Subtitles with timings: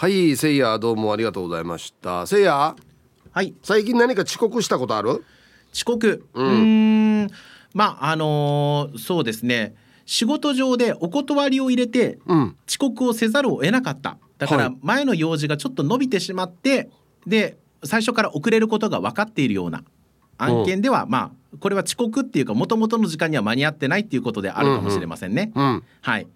[0.00, 2.26] はいせいやどうもありがとうございました。
[2.26, 2.74] せいや
[3.32, 3.52] はい。
[3.62, 5.22] 最近何か遅刻したことある？
[5.74, 6.24] 遅刻？
[6.32, 7.30] うーん。
[7.74, 9.74] まああのーそうですね。
[10.06, 12.56] 仕事上でお断りを入れてうん。
[12.66, 14.16] 遅刻をせざるを得なかった。
[14.38, 14.64] だかはい。
[14.70, 16.88] ら前の用事がちょっと伸びてしまって
[17.26, 19.84] で最初から遅れることが分かっているような
[20.38, 25.52] 案件ではまあこれは遅刻っていうか元々の時間には間に合ってないっていうことであるかもしれませんね。
[25.54, 25.84] うん。
[26.00, 26.26] はい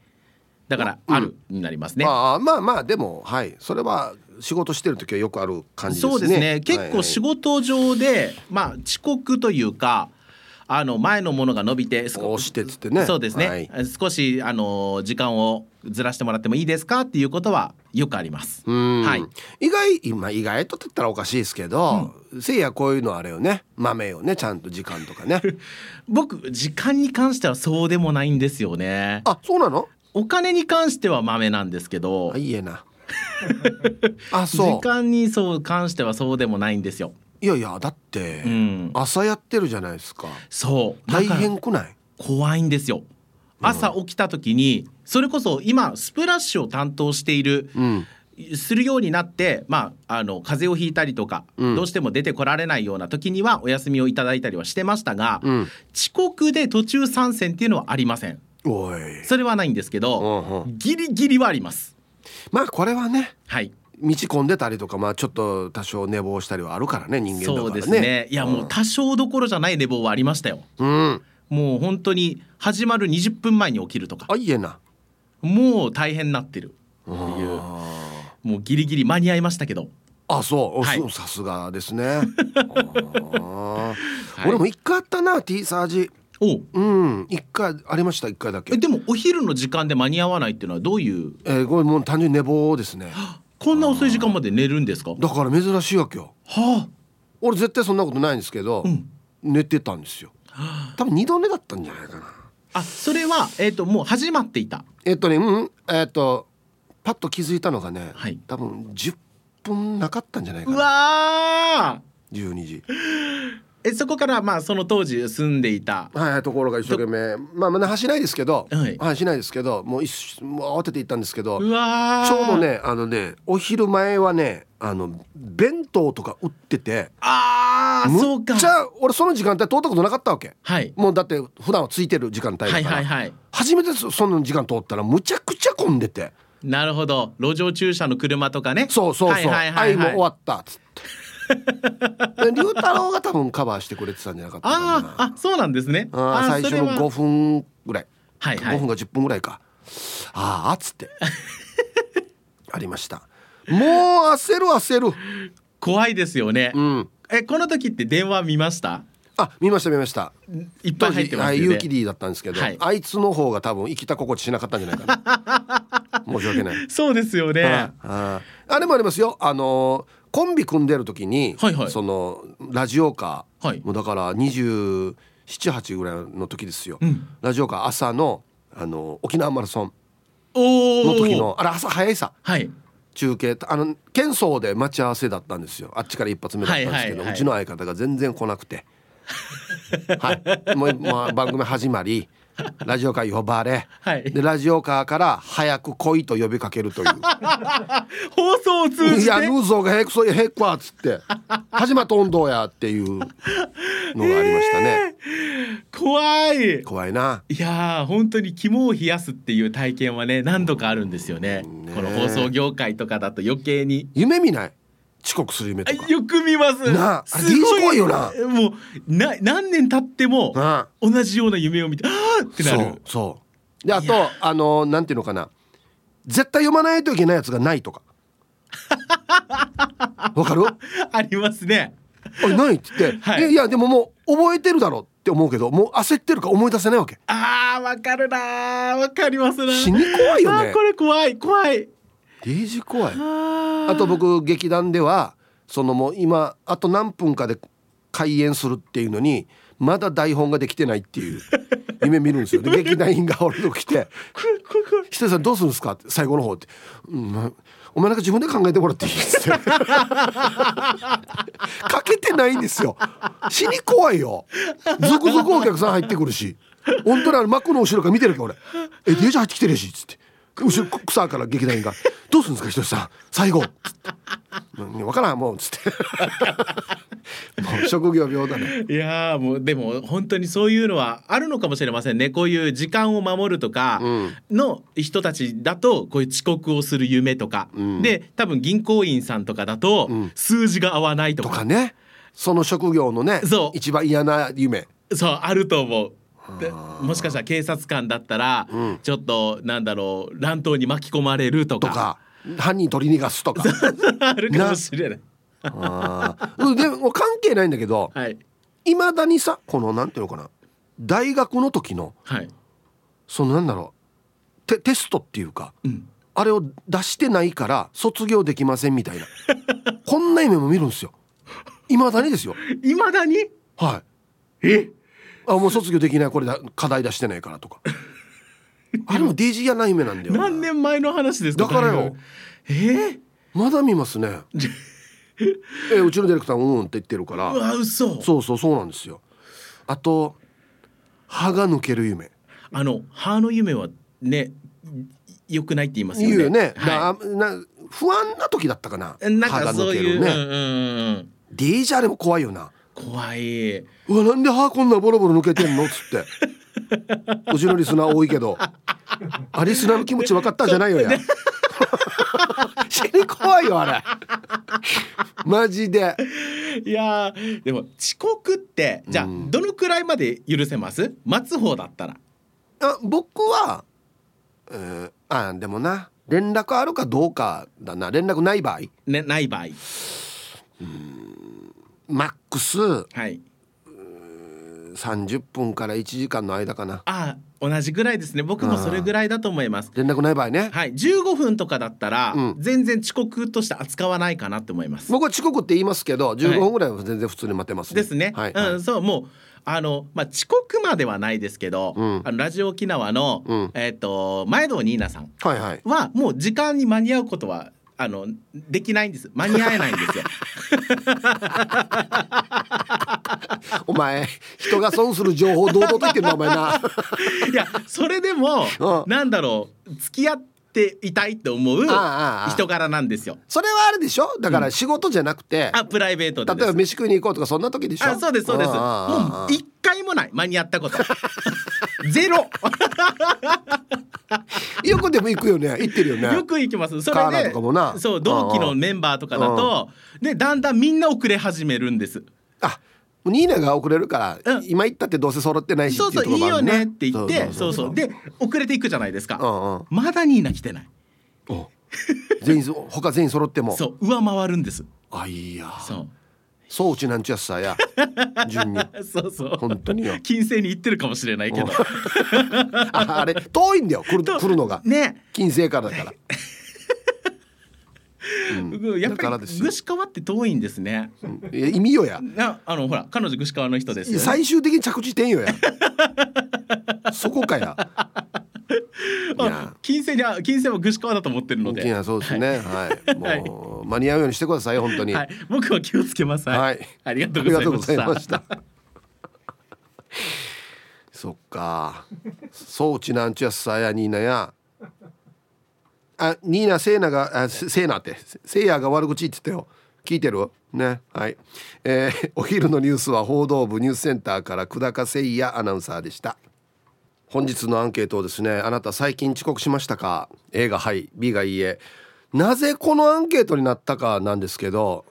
[0.68, 2.04] だからあるになりますね。
[2.08, 3.54] ああまあまあでもはい。
[3.58, 6.10] それは仕事してる時はよくある感じですね。
[6.12, 6.60] そうですね。
[6.60, 10.08] 結構仕事事上で、まあ遅刻というか
[10.66, 13.04] あの前のものが伸びて少押してっつってね。
[13.04, 13.70] そうですね、はい。
[13.86, 18.62] 少しあの時間をずらしてもらってもいいですかっていうことはよくあります。
[18.66, 19.02] うん。
[19.02, 19.24] はい。
[19.60, 23.64] 意外今意外とって言ったらおかしいですけど、せいやこういうのあれよね。
[23.76, 25.42] 豆よねちゃんと時間とかね。
[26.08, 29.20] 僕時間に関してはそうでもないんですよね。
[29.24, 29.88] あそうなの？
[30.14, 32.84] お金に関しては豆なんですけど、あいいえな。
[34.32, 34.80] あ時そう。
[34.80, 37.12] 間にそう関してはそうでもないんですよ。
[37.40, 40.28] いやいやだって、うん、朝やってるじゃないですか。
[40.48, 41.10] そう。
[41.10, 41.94] だ大変くない？
[42.16, 43.02] 怖いんですよ。
[43.60, 48.06] 朝起きた時にそれこそ今スプラッシュを担当しているうん。
[48.56, 51.74] するようになって、まあ、あの風邪をひいたりとか、うん。
[51.76, 55.68] どうしても出てこられないような時にはお休みをいただいたりはしてましたが、うん。
[55.94, 60.78] 遅刻で途中参戦っていうのはありませんそれはないんですけど、うんうん。
[60.78, 61.96] ギリギリはあります。
[62.50, 63.72] まあこれはねはい。
[64.00, 67.60] 道込んでたりとかまあちょっと多少寝坊したりはあるからね人間だからね。
[67.60, 68.26] そうですね。
[68.30, 70.62] いやもう多少どころじゃない寝坊はありましたよ。
[70.78, 71.22] うん。
[71.50, 74.26] もう本当に始まる20分前に起きるとか。
[74.28, 74.78] あいいえな。
[75.42, 76.74] もう大変になってる。
[77.02, 77.60] っていう。
[78.42, 79.88] もうギリギリ間に合いましたけど。
[80.26, 80.98] あそう、はい。
[80.98, 82.22] そうさすがですね。
[84.46, 86.10] 俺も一回あったな T サージ。
[86.10, 86.66] おう。
[86.72, 87.26] うん。
[87.30, 88.74] 一回ありました一回だけ。
[88.74, 91.34] えでもお昼の時間で間に合わないっていうのはどういう？
[91.44, 93.12] えー、これもう単純に寝坊ですね。
[93.58, 95.14] こんな遅い時間まで寝るんですか？
[95.18, 96.34] だから珍しいわけよ。
[96.46, 96.88] は
[97.40, 99.08] 俺絶対そんなことないんですけど、ん。
[99.42, 100.32] 寝てたんですよ。
[100.96, 102.22] 多分二度寝だったんじゃないかな。
[102.74, 104.84] ああそれはえっ、ともう始まっていた。
[105.04, 106.48] えっとねうんえっと
[107.02, 108.38] パッと気づいたのがね、はい。
[108.46, 109.14] 多分10
[109.62, 112.02] 分なかったんじゃないかうなわ
[112.32, 112.82] 12時。
[112.86, 116.10] ー えそこからまあその当時住んでいた。
[116.14, 117.36] はいところが一生懸命。
[117.54, 118.96] まあまあ走しないですけど、はい。
[118.96, 122.28] 走しないですけどもうもう慌てて行ったんですけどうわー。
[122.28, 128.54] ちょうどねあのねお昼前はねあの弁当とか売っててあーそうか。
[128.54, 130.56] むっちゃ俺その時間帯通ったことなかったわけ。
[130.62, 130.94] はい。
[130.96, 133.32] もうだって普段はついてる時間帯だから、はいはいはい。
[133.52, 136.32] 初めてそその時間通ったらむちゃくちゃ混んでて。
[136.62, 137.34] なるほど。
[137.38, 138.86] 路上駐車の車とかね。
[138.88, 139.52] そうそうそう。
[139.52, 141.02] はいはいはい、はい、愛も終わったっつって。
[141.02, 141.23] で
[142.54, 144.96] 龍太郎が多分カバーしてくれてたんじゃなかったかな。
[144.96, 146.08] あーあそうなんですね。
[146.12, 146.96] あーー最初のそれは。
[146.98, 148.06] 5分ぐらい、
[148.38, 148.76] はいはい。
[148.76, 149.60] 5分か10分ぐらいか。
[150.32, 151.10] ああっつって。
[152.72, 153.22] ありました。
[153.68, 153.80] もう
[154.34, 155.12] 焦る焦る。
[155.80, 157.08] 怖いですよね、うん。
[157.30, 159.02] えこの時って電話見ました？
[159.36, 160.32] あ見ました見ました。
[160.82, 161.60] いっぱい入ってますよね。
[161.60, 162.76] はい、ユーキリーだったんですけど、はい。
[162.78, 166.24] あいつの方が多分生きた心地しなかったんじゃないかな。
[166.38, 166.76] 申し訳ない。
[166.88, 169.36] そうですよね、あああれもありますよ。
[169.40, 171.90] あのコンビ組んでる時に、はいはい。
[171.92, 173.80] そのラジオカー、はい。
[173.84, 177.28] もうだから278ぐらいの時ですよ、うん。
[177.40, 178.42] ラジオカー朝の
[178.74, 179.92] あの沖縄マラソン。
[180.56, 182.32] の時のあれ朝早いさ。
[182.42, 182.68] はい。
[183.14, 183.56] 中継。
[183.68, 185.92] あの県騒で待ち合わせだったんですよ。
[185.94, 188.84] あっちから一発目だったんですけど、うちの相方が全然来なくて。
[190.18, 190.76] はい。
[190.76, 192.28] もう、まあ、番組始まり
[192.86, 194.24] ラジオカー呼ばれ、はい。
[194.30, 197.08] でラジオカーから早く来いと呼びかけるという。
[198.30, 199.30] 放送を通いじて？
[199.30, 201.20] やヌーゾーがへくそへっこわっつって。
[201.70, 205.14] 始まった運動やっていうのがありましたね。
[205.96, 206.82] 怖い。
[206.82, 207.42] 怖いな。
[207.48, 211.62] いやー本当に肝を冷やすっていう体験はね何度かあるんですよね。
[211.62, 214.08] ねこの放送業界とかだと余計に。
[214.14, 214.72] 夢見ない
[215.24, 216.06] 遅刻する夢あとか。
[216.08, 216.92] よく見ます。
[216.92, 217.96] なああれすごい。
[217.98, 218.30] よな。
[218.48, 218.72] もう
[219.08, 220.88] な何年経ってもなあ。
[221.00, 223.40] 同じような夢を見てあーってなそうるそ
[223.84, 223.86] う。
[223.86, 225.48] であとあのなんていうのかな。
[226.26, 228.02] 絶対読まないといけないやつがないとか。
[230.34, 230.62] わかる？
[231.12, 231.94] ありますね。
[232.42, 233.40] あれないって言って、 はい。
[233.40, 237.18] いやいやでももう覚えてるだろうって思うけどもう焦ってるから思い出せないわけ。
[237.26, 238.98] あーわかるなー。
[238.98, 240.58] わかりますな死に怖いよね。
[240.58, 241.88] あーこれ怖い怖い
[242.44, 243.14] デージ怖い。
[243.18, 243.88] あ。
[243.90, 245.34] あと僕劇団では
[245.66, 247.58] そのもう今あと何分かで
[248.12, 249.48] 開演するっていうのに
[249.78, 251.40] まだ台本ができてないっていう
[252.04, 252.62] 夢見るんですよ。
[252.62, 254.08] で劇団員が俺のとこ来て
[255.10, 256.68] 「ひとりさんどうするんですか?」って最後の方って
[257.08, 257.50] 「うんま
[257.94, 259.50] お前なんか自分で考えてもらっていい」っつって。
[261.88, 262.96] かけてないんですよ。
[263.48, 264.44] 死に怖いよ。
[265.00, 266.56] 続々お客さん入ってくるし。
[267.04, 268.54] 本当にあの幕の後ろから見てるけど俺
[269.06, 270.18] 「えデージ入ってきてるし」っつって
[270.62, 271.92] 後ろ草から劇団員が
[272.30, 273.08] 「どうするんですかひとしさん。
[273.30, 273.64] 最後」
[274.76, 275.78] 分からんもう」つって。
[277.62, 278.84] もう職業病だね。
[278.88, 282.30] いやーもうでも本当にそういうのはあるのかもしれませんね。
[282.30, 284.00] こういう時間を守るとか
[284.50, 288.02] の人たちだとこういう遅刻をする夢とか、ん。
[288.02, 290.30] で多分銀行員さんとかだとん。
[290.34, 291.94] 数字が合わないとか,、とかね。
[292.34, 293.76] その職業のねそう。
[293.76, 294.86] 一番嫌な夢。
[295.14, 296.12] そうあると思う。
[296.60, 298.98] でもしかしたら警察官だったら、ん。
[299.02, 302.18] ちょっとなんだろう乱闘に巻き込まれるとか。
[302.58, 303.62] 犯人取り逃がすとか。
[304.20, 305.20] あるかもしれない。
[305.62, 308.38] でも関係ないんだけどはい。
[308.84, 310.50] いまだにさこのなんていうのかな。
[311.00, 312.48] 大学の時のはい。
[313.26, 316.08] そのなんだろうテテストっていうかうん。
[316.34, 319.26] あれを出してないから卒業できませんみたいな。
[320.04, 321.12] こんな夢も見るんですよ。
[321.88, 322.54] いまだにですよ。
[322.82, 323.36] いまだに？
[323.76, 324.02] は
[324.62, 324.68] い。
[324.68, 324.90] え？
[325.46, 327.80] あもう卒業できないこれだ課題出してないからとか。
[329.06, 331.64] あれもデージ嫌な夢なんだよ何年前の話ですか？
[331.64, 332.16] だからよ。
[332.68, 333.18] え
[333.52, 334.40] まだ見ますね。
[335.92, 338.22] えうちのディレクターうんって言ってるかー、うらわ嘘。
[338.22, 339.20] そうそうそうなんですよ。
[339.86, 340.36] あと
[341.26, 342.30] 歯が抜ける夢。
[342.72, 343.88] あの歯の夢は
[344.22, 344.52] ね
[345.48, 346.36] 良くないって言いますよね。
[346.36, 349.16] 言うよね、はだな不安な時だったかな。
[349.20, 351.32] なんかそういう、抜けるね、うんうんうん。
[351.52, 353.78] デージあれも怖いよな怖い。
[353.78, 353.84] う
[354.18, 355.84] わなんで歯こんなボロボロ抜けてんの？
[355.84, 356.24] っつって。
[357.52, 358.56] うちのリスナー多いけど。
[359.52, 361.10] あリスナーの気持ち分かったんじゃないよや。
[362.88, 364.02] 死に怖いよあれ。
[365.44, 366.16] マジで。
[366.84, 369.50] いやーでも遅刻ってじゃあうん。
[369.50, 371.14] どのくらいまで許せます？
[371.24, 372.16] 待つ方だったら。
[372.80, 373.84] あ僕は、
[374.70, 376.10] えーあでもな。
[376.28, 378.10] 連絡あるかどうかだな。
[378.10, 378.80] 連絡ない場合。
[379.06, 379.66] ねない場合
[382.08, 382.78] マックス。
[382.78, 383.40] はい。
[384.94, 387.02] 30分から1時間の間かな。
[387.04, 388.42] あ同じぐらいですね。
[388.42, 389.90] 僕もそれぐらいだと思います。
[389.94, 390.70] 連絡ない場合ね。
[390.72, 390.92] はい。
[390.92, 392.56] 15分とかだったら、うん。
[392.58, 395.10] 全然遅刻として扱わないかなって思います。
[395.10, 399.28] 僕は遅刻って言いますけど15分ぐらいは全然普通に待てます、ですね、はい、うん、そうもう
[399.64, 402.22] あの、まあ、遅刻まではないですけど、うん。
[402.24, 403.70] あのラジオ沖縄の、うん。
[403.74, 405.80] えっ、と前堂ニーナさんはいはい。
[405.84, 409.30] はもう時間に間に合うことはあのできないんです。
[409.34, 410.24] 間に合えないんですよ。
[413.86, 414.26] お前
[414.58, 416.80] 人が損する情報堂々と言ってんのお前な。
[417.52, 419.10] いやそれでも、うん。
[419.10, 419.94] なんだろう。
[419.94, 420.53] 付き合って
[421.02, 421.84] いたいって思う
[422.50, 423.38] 人柄なんですよ。
[423.48, 424.28] それはあれでしょ？
[424.40, 428.06] だから仕事じゃなくて、あプライベートで例えば飯食いに行こうとかそんな時でしょ？
[428.06, 428.70] あそうですそうです。
[428.70, 430.30] もう一回もない。
[430.32, 430.98] 間に合ったこと。
[432.10, 432.48] ゼロ。
[434.84, 435.68] よくでも行くよね。
[435.80, 436.34] 行ってるよね。
[436.34, 437.00] よく行きます。
[437.02, 437.94] それでとかもな。
[437.98, 439.88] そう同期のメンバーとかだと
[440.20, 442.24] でだんだんみんな遅れ始めるんです。
[442.60, 442.78] あ
[443.30, 444.64] ニーナが遅れるから、うん。
[444.66, 449.38] 今行ったってどうせ揃ってないしそうそういいよねって言ってそうそうで遅れていくじゃないですか。
[449.40, 449.84] うんうん。
[449.90, 450.88] まだニーナ来てない。
[451.48, 451.68] お。
[452.42, 453.76] 全員そ 他全員揃っても。
[453.76, 454.84] そう上回るんです。
[455.10, 455.72] あいいや。
[455.80, 456.08] そう。
[456.68, 457.76] そううちなんちゅやっさや。
[458.48, 458.80] 順に。
[459.04, 459.56] そうそう。
[459.58, 460.18] 本当によ。
[460.22, 461.68] 金星に行ってるかもしれないけど。
[462.92, 464.82] ああれ遠いんだよ来る来るのが。
[464.84, 465.22] ね。
[465.32, 466.12] 金星からだから、
[468.82, 469.00] うん。
[469.00, 469.64] やっぱりだからですよ。
[469.64, 471.10] 具志川って遠いんですね。
[471.52, 472.20] いや意味よや。
[472.20, 475.54] なあのほら彼女具志川の人です最終的に着地点よや。
[477.12, 477.76] そこかや。
[478.66, 479.74] いあや。
[479.82, 481.86] 金星にあ金星は具志川だと思ってるので。
[481.86, 482.58] いやそうですね。
[482.58, 485.14] はい、もう間に合うようにしてください本当に。
[485.14, 486.48] はい、僕は気をつけます。
[486.48, 486.78] はい。
[487.04, 488.42] ありがとあうございました。
[491.12, 492.06] そっか。
[492.52, 494.53] そうちなんちゅやっさやニーナや
[496.30, 498.16] あニーナセーナがあセセーナって。
[498.44, 499.66] セイヤが悪口言ってたよ。
[500.04, 500.50] 聞いてる？
[500.72, 501.00] ね。
[501.12, 501.36] はい、
[501.84, 506.36] えー お昼のニュースは報道部ニュースセンターから久高誠也アナウンサーでした。
[507.26, 511.08] 本日のアンケートをですねあなた最近遅刻しましたか？A がはい。
[511.14, 511.78] B がいいえ。
[512.32, 514.20] なぜこのアンケートになったか？
[514.20, 515.04] なんですけど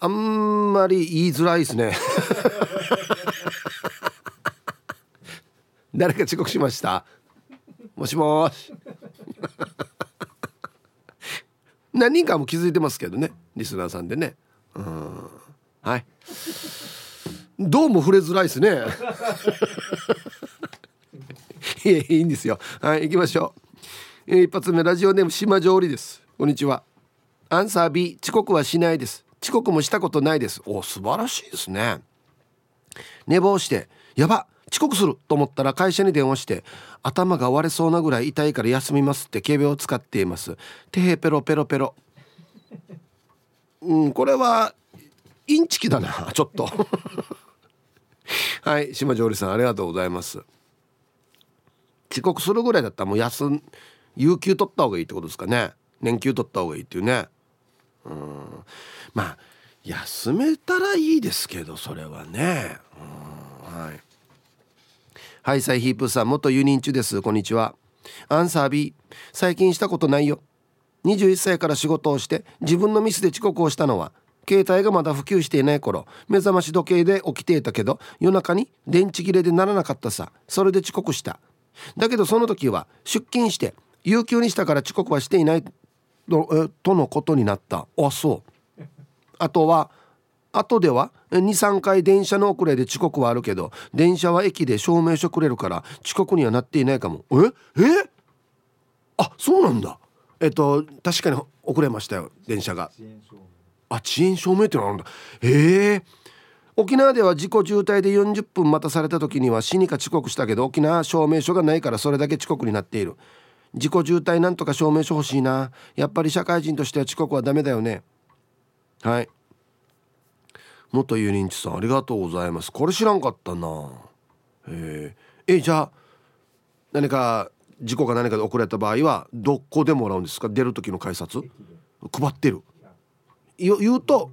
[0.00, 1.94] あんまり言いづらいですね。
[5.94, 7.04] 誰か遅刻しました？
[7.96, 8.72] もしもーし。
[11.92, 14.34] 何人かも気づいてますけどねリスナーさんでね。
[14.74, 15.30] うん。
[15.82, 16.04] はい。
[17.58, 18.82] どうも触れづらいですね。
[21.84, 22.58] いいいんですよ。
[22.80, 23.60] はい行きましょう、
[24.26, 26.22] えー一発目ラジオネーム島上りです。
[26.38, 26.82] こんにちは。
[27.48, 29.24] アンサー B 遅刻はしないです。
[29.42, 30.62] 遅刻もしたことないです。
[30.66, 32.00] お素晴らしいですね。
[33.26, 36.64] 寝坊してやば遅刻すると思ったら会社に電話して
[37.02, 40.56] 頭が割れそうなぐらい痛いから休みますって警備を使っています。
[40.90, 41.94] てへペロペロペロ。
[43.82, 44.74] うんこれは
[45.46, 46.68] インチキだなちょっと。
[48.62, 50.40] はい島上里さんありがとうございます。
[52.12, 53.62] 遅刻するぐらいだったらもう休ん
[54.16, 55.72] 有給取った方がいいってことですかね。
[56.00, 57.26] 年休取った方がいいっていうね。
[58.04, 58.64] うん。
[59.14, 59.38] まあ
[59.84, 62.78] 休めたらいいですけどそれはね。
[63.72, 64.09] うんはい。
[65.42, 67.22] ハイサイヒープさん元ユニンチュです。
[67.22, 67.74] こんにちは。
[68.28, 68.94] アンサー B
[69.32, 70.42] 最近したことないよ。
[71.06, 74.12] 21歳から仕事をして自分のミスで遅刻をしたのは
[74.46, 80.30] 携帯がまだ普及していない頃目覚まし時計で起きていたけど夜中に電池切れでならなかったさ。
[80.46, 81.40] それで遅刻した。
[81.96, 85.72] だけどその時は出勤して有給にしたから遅刻はしていないと
[86.82, 87.86] とのことになった。
[87.96, 88.42] あそ
[88.78, 88.82] う。
[89.38, 89.90] あとは
[90.52, 97.24] 後では23回電車の遅れで遅刻はあるけど電車は駅で証明書くれるから遅刻にはなっていないかも。
[97.30, 97.82] え？
[97.82, 98.10] え？
[99.16, 99.98] あそうなんだ。
[100.40, 102.90] えっと確かに遅れましたよ電車が。
[103.88, 104.64] あ遅延証明。
[104.64, 105.04] ってのあるんだ。
[105.42, 106.02] へえ。
[106.76, 113.16] 沖縄では自己渋滞で40分待たされた時には死にか遅刻したけど沖縄証明書がないからそれだけ遅刻になっている。
[113.74, 115.70] 自己渋滞なんとか証明書欲しいな。
[115.94, 118.02] やっぱり社会人としては遅刻はダメだよね。
[119.02, 119.28] はい。
[120.92, 122.72] 元ユニンチさんありがとうございます。
[122.72, 123.90] これ知らんかったな。
[124.68, 125.90] えー、えじゃあ
[126.92, 130.48] 何か事故か何かで遅れた場合はどこでもらうんですか？
[130.48, 131.40] 出る時の改札？
[131.40, 132.62] 配ってる。
[133.58, 134.30] 言うと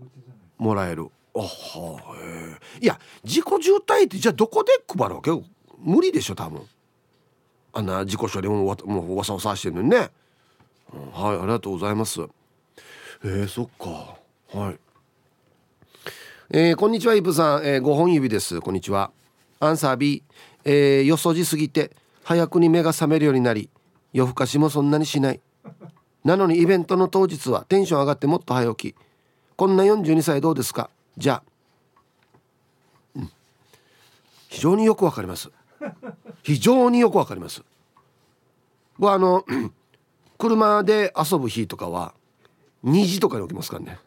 [0.57, 1.07] もらえる。
[1.35, 5.31] あはえいや自己渋滞ってじゃあどこで配るわけ
[5.77, 6.61] 無理でしょ多分。
[7.73, 10.09] あんな自己処理もわもうわさわさしてるのにね、
[10.91, 12.21] うん、はいありがとうございます。
[13.23, 14.17] えー、そっか。
[14.57, 14.79] はい。
[16.49, 18.61] えー、こんにちはイブさん、えー、5本指です。
[18.61, 19.11] こんにちは。
[19.59, 20.23] アンサー B、
[20.63, 21.91] えー、よそじすぎて
[22.23, 23.69] 早くに目が覚めるようになり
[24.13, 25.41] 夜更かしもそんなにしない。
[26.23, 28.95] なのにイベントの当日はテンション上がってもっと早起き。
[29.57, 30.89] こんな42歳どうですか？
[31.17, 31.43] じゃ。
[33.17, 33.21] あ、
[34.47, 35.49] 非常によくわかります。
[36.43, 37.61] 非常によくわかります。
[38.97, 39.43] 僕あの
[40.39, 42.13] 車で遊ぶ日とかは
[42.85, 43.99] 2時とかに起きますからね。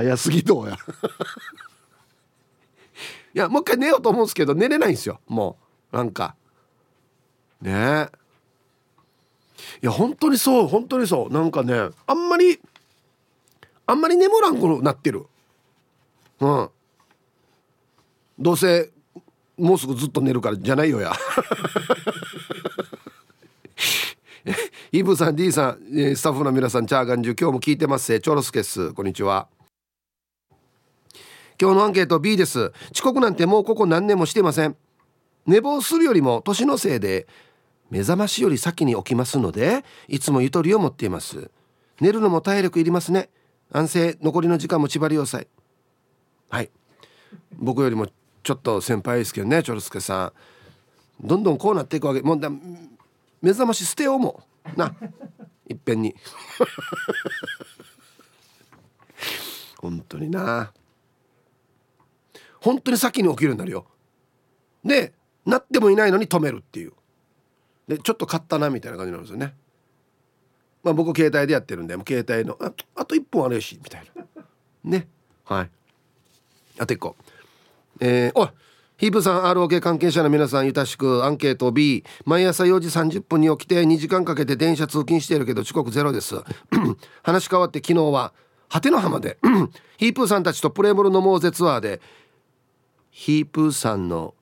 [0.00, 0.78] 早すぎどうや。
[3.32, 5.20] いやもう一回寝ようと思うんですけど寝れないんですよ。
[5.28, 5.58] も
[5.92, 6.34] うなんか。
[7.60, 7.70] ね。
[7.70, 8.10] え
[9.82, 11.32] いや本当にそう本当にそう。
[11.32, 12.58] なんかねあんまり
[13.86, 15.26] あんまり眠らんくなってる。
[16.40, 16.70] うん。
[18.38, 18.90] どうせ
[19.58, 21.12] もうすぐずっと寝るからじゃないよや。
[24.92, 25.78] イブさん D さん
[26.16, 28.18] スタッフの皆さんチャーガンジュ今日も聞いてます。
[28.18, 29.59] チョロスケスこんにちは。
[31.60, 32.72] 今日のアンケート B です。
[32.90, 34.76] 遅刻なんてもうここ何年もしてません。
[35.44, 37.26] 寝坊するよりも年のせいで
[37.90, 41.50] 目覚ましより先に起きますのでいつもゆとりを持っています。
[42.00, 43.28] 寝るのも体力いりますね。
[43.70, 45.48] 安静残りの時間も縛り要塞
[46.48, 46.70] はい。
[47.58, 48.08] 僕よりも
[48.42, 50.32] ちょっと先輩ですけどねチョルスケさ
[51.22, 51.26] ん。
[51.26, 52.22] どんどんこうなっていくわけ。
[52.22, 52.48] もうだ
[53.42, 54.42] 目覚まし捨てようも。
[54.76, 54.94] な。
[55.68, 56.16] いっぺんに。
[59.76, 60.72] 本当にな。
[62.60, 63.86] 本当に先に起きるようになるよ。
[64.84, 65.12] で
[65.46, 66.92] なってもいないのに止めるっていう。
[67.88, 69.54] でちょっと買ったなみたいな感じなんですよね。
[70.82, 74.24] まあ僕携帯でやってるんでもう携帯のああと1本あるしみたいな。
[74.84, 75.08] ね。
[75.44, 75.70] はい。
[76.78, 77.16] あと1個。
[78.00, 78.48] えー、おい
[79.00, 86.36] ヒープさん ROK 関係者の皆さんゆたしくアンケート B 毎朝4時30分に起きて2時間かけて電車通勤しているけど遅刻ゼロです。
[87.24, 88.34] 話変わって昨日は
[88.68, 89.38] 果ての浜で
[89.96, 92.02] ヒープーさんたちとプレモルのモーゼツアーで
[93.20, 94.34] ヒープーさんの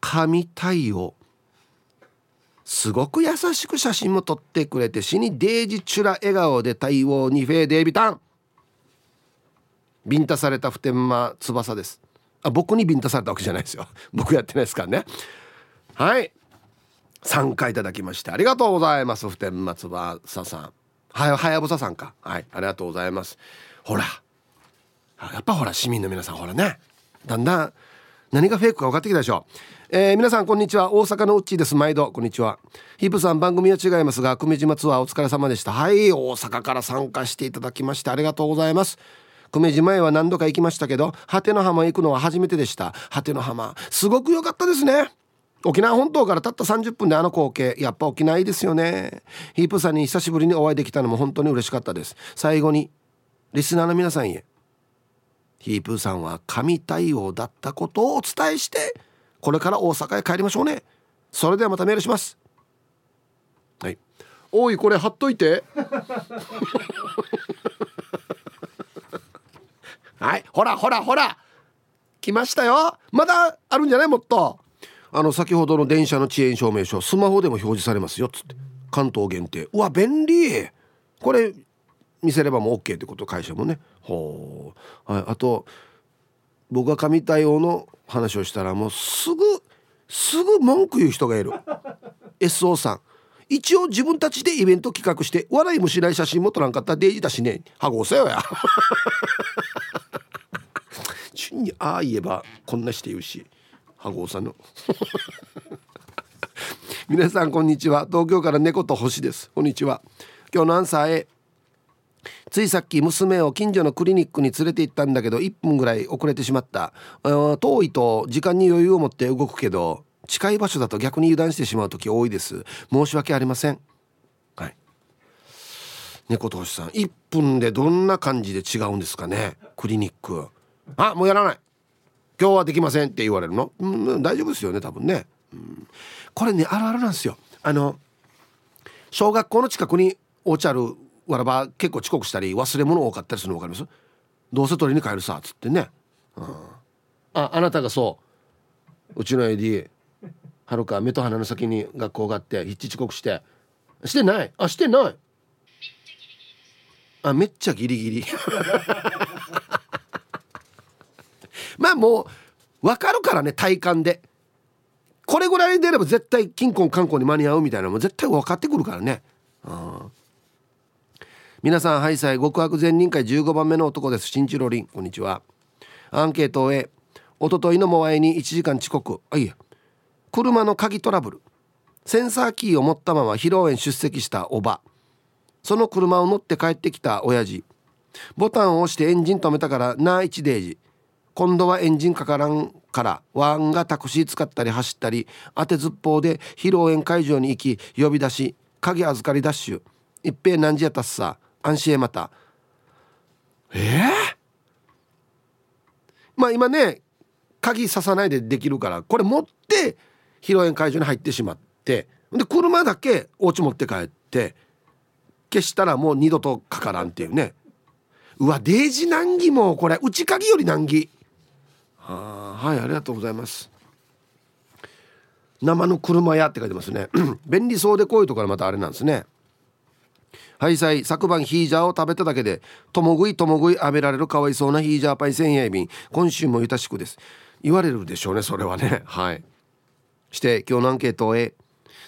[0.00, 1.14] 神対応。
[2.64, 8.20] すごく優しく写真も撮ってくれて死にデージチュラ笑顔で対応にフェーデービタン。
[10.04, 12.00] ビンタされた普天間翼です。
[12.42, 13.86] あ僕にビンタされたわけじゃないですよ。
[14.12, 15.04] 僕やってないですからね。
[15.94, 16.32] はい。
[17.22, 20.72] 参加いただきましてありがとうございます普天間翼さん。
[21.10, 22.12] ははやぶささんか。
[22.22, 23.38] はいありがとうございます。
[23.84, 24.02] ほら。
[25.32, 26.80] やっぱほら市民の皆さんほらね。
[27.28, 27.72] だんだん。
[28.32, 29.52] 何がフェイクか分かってきたでしょう。
[29.90, 30.92] えー、皆さんこんにちは。
[30.92, 31.74] 大阪のうっちーです。
[31.74, 32.58] 毎度こんにちは。
[32.96, 35.72] ヒープさん番組は違いますが久米島ツアーお疲れ様でした。
[35.72, 38.98] はい大阪から参加していただきましてありがとうございます。
[39.52, 42.94] 久米島へは何度か行きましたけど果ての浜へ行くのは初めてでした。
[43.10, 43.74] 果ての浜。
[43.90, 45.12] すごく良かったですね。
[45.64, 47.74] 沖縄本島からたった30分であの光景。
[47.78, 49.22] やっぱ沖縄いいですよね。
[49.54, 52.16] ヒープさんに久しぶりにお会いできたのも本当に嬉しかったです。
[52.36, 52.90] 最後に
[53.54, 54.44] リスナーの皆さんへ。
[55.58, 58.94] ヒープーさんは神対応だったことをお伝えして
[59.40, 60.82] これから大阪へ帰りましょうね。
[61.30, 62.38] それではまたメールします。
[63.80, 63.98] はい。
[64.50, 65.62] おいこれ貼っといて。
[70.18, 70.44] はい。
[70.52, 71.38] ほらほらほら。
[72.20, 72.98] 来ましたよ。
[73.12, 74.58] まだあるんじゃないもっと。
[75.12, 78.56] あの先ほどの電車の遅延証明書スマホでも表示されますよっつって。
[78.90, 79.68] 関東限定。
[79.72, 80.68] うわ便利。
[81.20, 81.54] これ
[82.22, 83.78] 見せればもう OK ってこと会社もね。
[84.00, 84.74] ほ
[85.08, 85.66] う、はい、あと
[86.70, 89.42] 僕が神対応の話をしたらもうすぐ
[90.08, 91.52] すぐ文句言う人がいる。
[92.40, 93.00] SO さん。
[93.50, 96.96] 一応自分たちでイベント企画して笑いもしない写真も撮らんかった。
[96.96, 98.42] デイジだしねはごせよや。
[101.34, 103.46] 順にああ言えばこんなして言うし。
[103.96, 104.54] 羽子さんの。
[107.08, 108.06] 皆さんこんにちは。
[108.06, 109.50] 東京から猫と星です。
[109.54, 110.02] こんにちは。
[110.54, 111.28] 今日のアンサー A
[112.50, 116.92] ついさっき娘を近所のクリニックに連れて行ったんだけど1分ぐらい遅れてしまった。
[117.22, 122.64] 遠いと時間に余裕を持って動くけど近い場所だと逆に油断してしまう時多いです。
[122.92, 123.80] 申し訳ありません。
[124.56, 124.76] はい。
[126.28, 130.48] 猫投資さん1分でどんな感じで違うんですかねクリニック。
[130.96, 131.58] あもうやらない。
[132.40, 135.88] 今日はできませんって言われるの、うん、大丈夫ですよね多分ね、うん、
[136.34, 137.36] これねあるあるなんですよ。
[137.62, 137.98] あの
[139.10, 140.94] 小学校の近くにおうちある
[141.28, 143.92] わらば結構遅刻したり忘れ物多かったりするの分かります？
[144.52, 145.90] どうせ取りに帰るさっつってね、
[146.36, 146.44] うん、
[147.34, 148.18] ああなたがそ
[149.14, 149.20] う。
[149.20, 149.88] うちの AD
[150.64, 153.42] はるか目と鼻の先に学校があって一致遅刻して。
[154.04, 154.52] してない。
[154.56, 155.16] あしてない。
[157.22, 158.24] あめっちゃギリギリ。
[161.78, 162.22] まあも
[162.82, 164.22] う分かるからね体感で。
[165.26, 169.22] これぐらい出れば絶対金婚観光に間に合うみたいなのも絶対分かってくるからね。
[169.64, 170.10] うん
[171.60, 174.28] 皆さんハイサイ極悪善人会15番目の男です。
[174.28, 175.42] 新一郎凛こんにちは。
[176.12, 176.88] アンケートを終
[177.40, 179.20] おとといのモアイに1時間遅刻。
[179.28, 179.56] あいや。
[180.30, 181.40] 車の鍵トラブル。
[182.06, 184.80] センサーキーを持ったまま披露宴出席したおば。
[185.64, 187.64] その車を乗って帰ってきた親父。
[188.36, 190.78] ボタンを押してエンジン止めたからな一デージ。
[191.34, 199.82] 今度はエンジンかからんからワンがタクシー使ったり走ったり当てずっぽうで披露宴会場に行き呼び出し鍵預かりダッシュ。
[200.22, 201.36] 一平何時やったっさ。
[201.68, 202.30] 安心へまた。
[203.74, 204.36] ええー、
[206.36, 207.02] まあ今ね
[207.60, 209.96] 鍵ささないでできるからこれ持って
[210.40, 214.54] 披露宴会場に入ってしまってで車だけお家持って帰って
[215.52, 217.54] 消したらもう二度とかからんっていうね。
[218.38, 219.98] うわデージ難儀もこれ。
[220.00, 221.08] 内鍵より難儀。
[221.96, 223.70] ははいありがとうございます。
[225.60, 227.08] 生の車屋って書いてますね。
[227.46, 229.24] 便利そうでこういうところまたあれなんですね
[230.58, 231.04] はいさい。
[231.04, 232.60] 昨晩ヒージャーを食べただけで
[232.92, 237.18] ともぐいともぐい浴びられるかわいそうなヒージャーパイ千円便今週もゆたしくです。
[237.62, 239.02] 言われるでしょうねそれはね。
[239.06, 239.42] はい。
[240.30, 241.54] して今日のアンケートへ。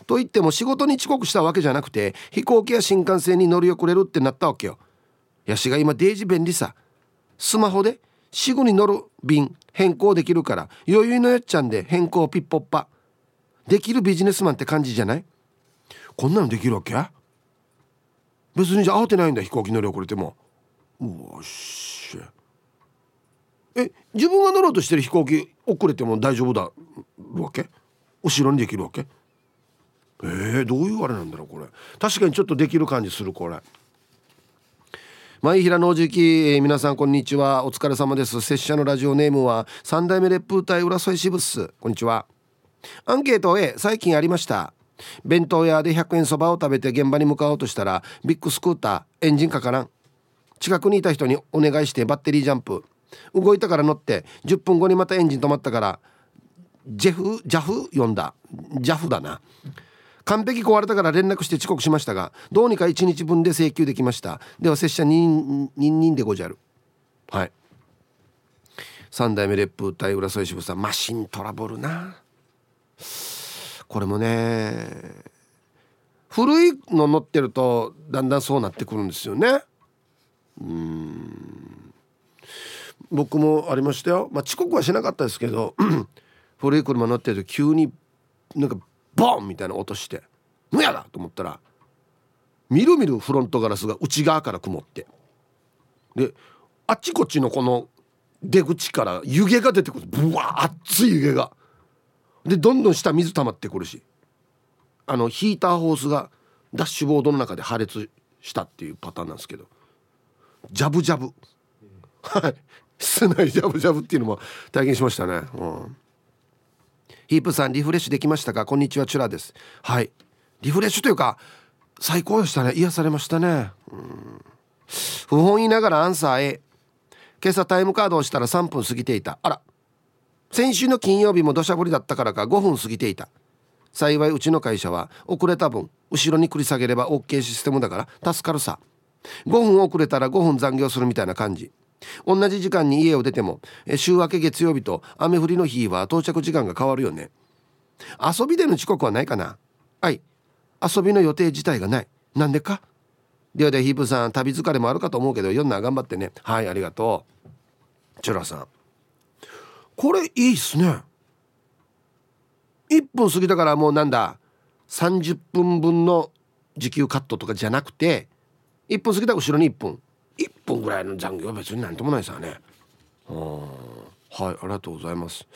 [0.07, 4.79] と言っても仕事に遅刻したわけじゃなくて飛行機や新幹線に乗り遅れるってなったわけよ。
[5.47, 6.75] やしが今デージ便利さ。
[7.39, 7.99] スマホで
[8.33, 12.87] すぐに乗る便変更できるから余裕のやっちゃんで変更ピッポッパ。
[13.67, 15.25] できるビジネスマンって感じじゃない？
[16.17, 16.95] こんなのできるわけ？
[18.57, 20.37] 別にじゃ慌てないんだ飛行機乗り遅れても。
[21.01, 22.19] うわっし
[23.77, 26.71] え自分が乗ろうとしてる飛行機遅れても大丈夫だ
[27.35, 27.71] わけ？
[28.23, 29.07] 後ろにできるわけ？
[30.23, 31.67] えー、どういうあれなんだろうこれ。
[31.99, 33.61] 確かにちょっとできる感じするこれ。
[35.41, 37.65] 前平のおじき、えー、皆さんこんにちは。
[37.65, 38.41] お疲れ様です。
[38.43, 41.73] 拙者のラジオネームは三代目烈風隊浦添支部っす。
[41.81, 42.27] こんにちは。
[43.07, 44.75] アンケート A 最近ありました。
[45.25, 49.91] 弁当屋で100円そばを食べて現場に向かおうとしたらビッグスクーターエンジンかからん。
[50.59, 52.85] 近くにいた人にお願いしてバッテリージャンプ。
[53.35, 55.99] 動いたから乗って10分後にまたエンジン止まったから
[56.87, 57.91] ジェフジャフ？
[57.91, 58.35] 呼んだ。
[58.81, 59.41] ジャフだな。
[60.25, 64.41] 完璧壊れたから連絡して遅刻しましたがどうにか1日分で請求できました。
[64.61, 65.27] では拙者に
[65.77, 66.59] 2人でごじゃる。
[67.31, 67.53] はい。
[69.11, 72.17] 三代目烈風隊浦添支部さんマシントラブルな。
[73.91, 74.87] これもね
[76.29, 79.65] 古いの乗ってるとだんだんそうなってくるんですよね。
[80.61, 81.93] うん。
[83.11, 84.29] 僕もありましたよ。
[84.31, 85.75] まあ遅刻はしなかったですけど
[86.59, 87.93] 古い車乗ってると急に
[88.55, 88.77] なんか
[89.17, 89.49] ボン!
[89.49, 90.23] みたいな音して
[90.71, 91.59] 「むやだ!」と思ったら
[92.69, 95.09] みるみるフロントガラスが内側から曇って。
[96.15, 96.33] で
[96.87, 97.89] あっちこっちのこの
[98.41, 100.07] 出口から湯気が出てくる。
[100.07, 101.51] ブワー熱い湯気が。
[102.45, 104.03] でどんどん下水溜まってくるし。
[105.07, 106.31] あのヒーターホースが
[106.73, 109.65] ダッシュボードの中で破裂したっていうパターンなんですけど。
[110.71, 111.33] ジャブジャブ。
[112.23, 112.55] はい。
[112.99, 114.39] 室内ジャブジャブっていうのも
[114.71, 115.43] 体験しましたね。
[115.55, 115.97] うん。
[117.27, 118.67] ヒープさんリフレッシュできましたか？
[118.67, 119.53] こんにちはチュラです。
[119.83, 120.13] はい。
[120.61, 121.39] リフレッシュというか
[121.99, 122.73] 最高でしたね。
[122.75, 123.73] 癒されましたね。
[123.91, 124.45] うん。
[125.29, 126.61] 不本意ながらアンサー A
[127.43, 129.39] 今朝タイムカードをしたら3分過ぎていた。
[129.43, 129.61] あら。
[130.51, 133.29] 先週の金曜日も土砂降りだったからか5分過ぎていた。
[133.93, 138.79] 幸いうちの会社は遅れた分後ろに繰り下げれば OK システムだから助かるさ。
[139.47, 141.71] 5分遅れたら5分残業するみたいな感じ。
[142.27, 143.61] 同じ時間に家を出ても
[143.97, 147.31] 週明け月曜日と雨降りの日は到着時間が変わるよね。
[148.21, 149.59] 遊びでの遅刻はないかな。
[150.01, 150.21] はい。
[150.83, 152.09] 遊びの予定自体がない。
[152.35, 152.81] なんでか？
[153.55, 156.33] ではでヒープさん旅疲れもあるかと思うけど読んだら頑張ってね。
[156.43, 157.27] はいありがと
[158.17, 158.23] う。
[158.23, 158.67] チュラさん。
[160.01, 161.03] これいいっすね。
[162.89, 164.39] 1分過ぎたからもうなんだ
[164.89, 166.31] 30分分の
[166.75, 168.27] 時給カットとかじゃなくて
[168.89, 170.01] 1分過ぎたら後ろに1分。
[170.39, 172.59] 1分ぐらいの残業は別になんともないですよね
[173.29, 173.69] は
[174.41, 175.47] いありがとうございます。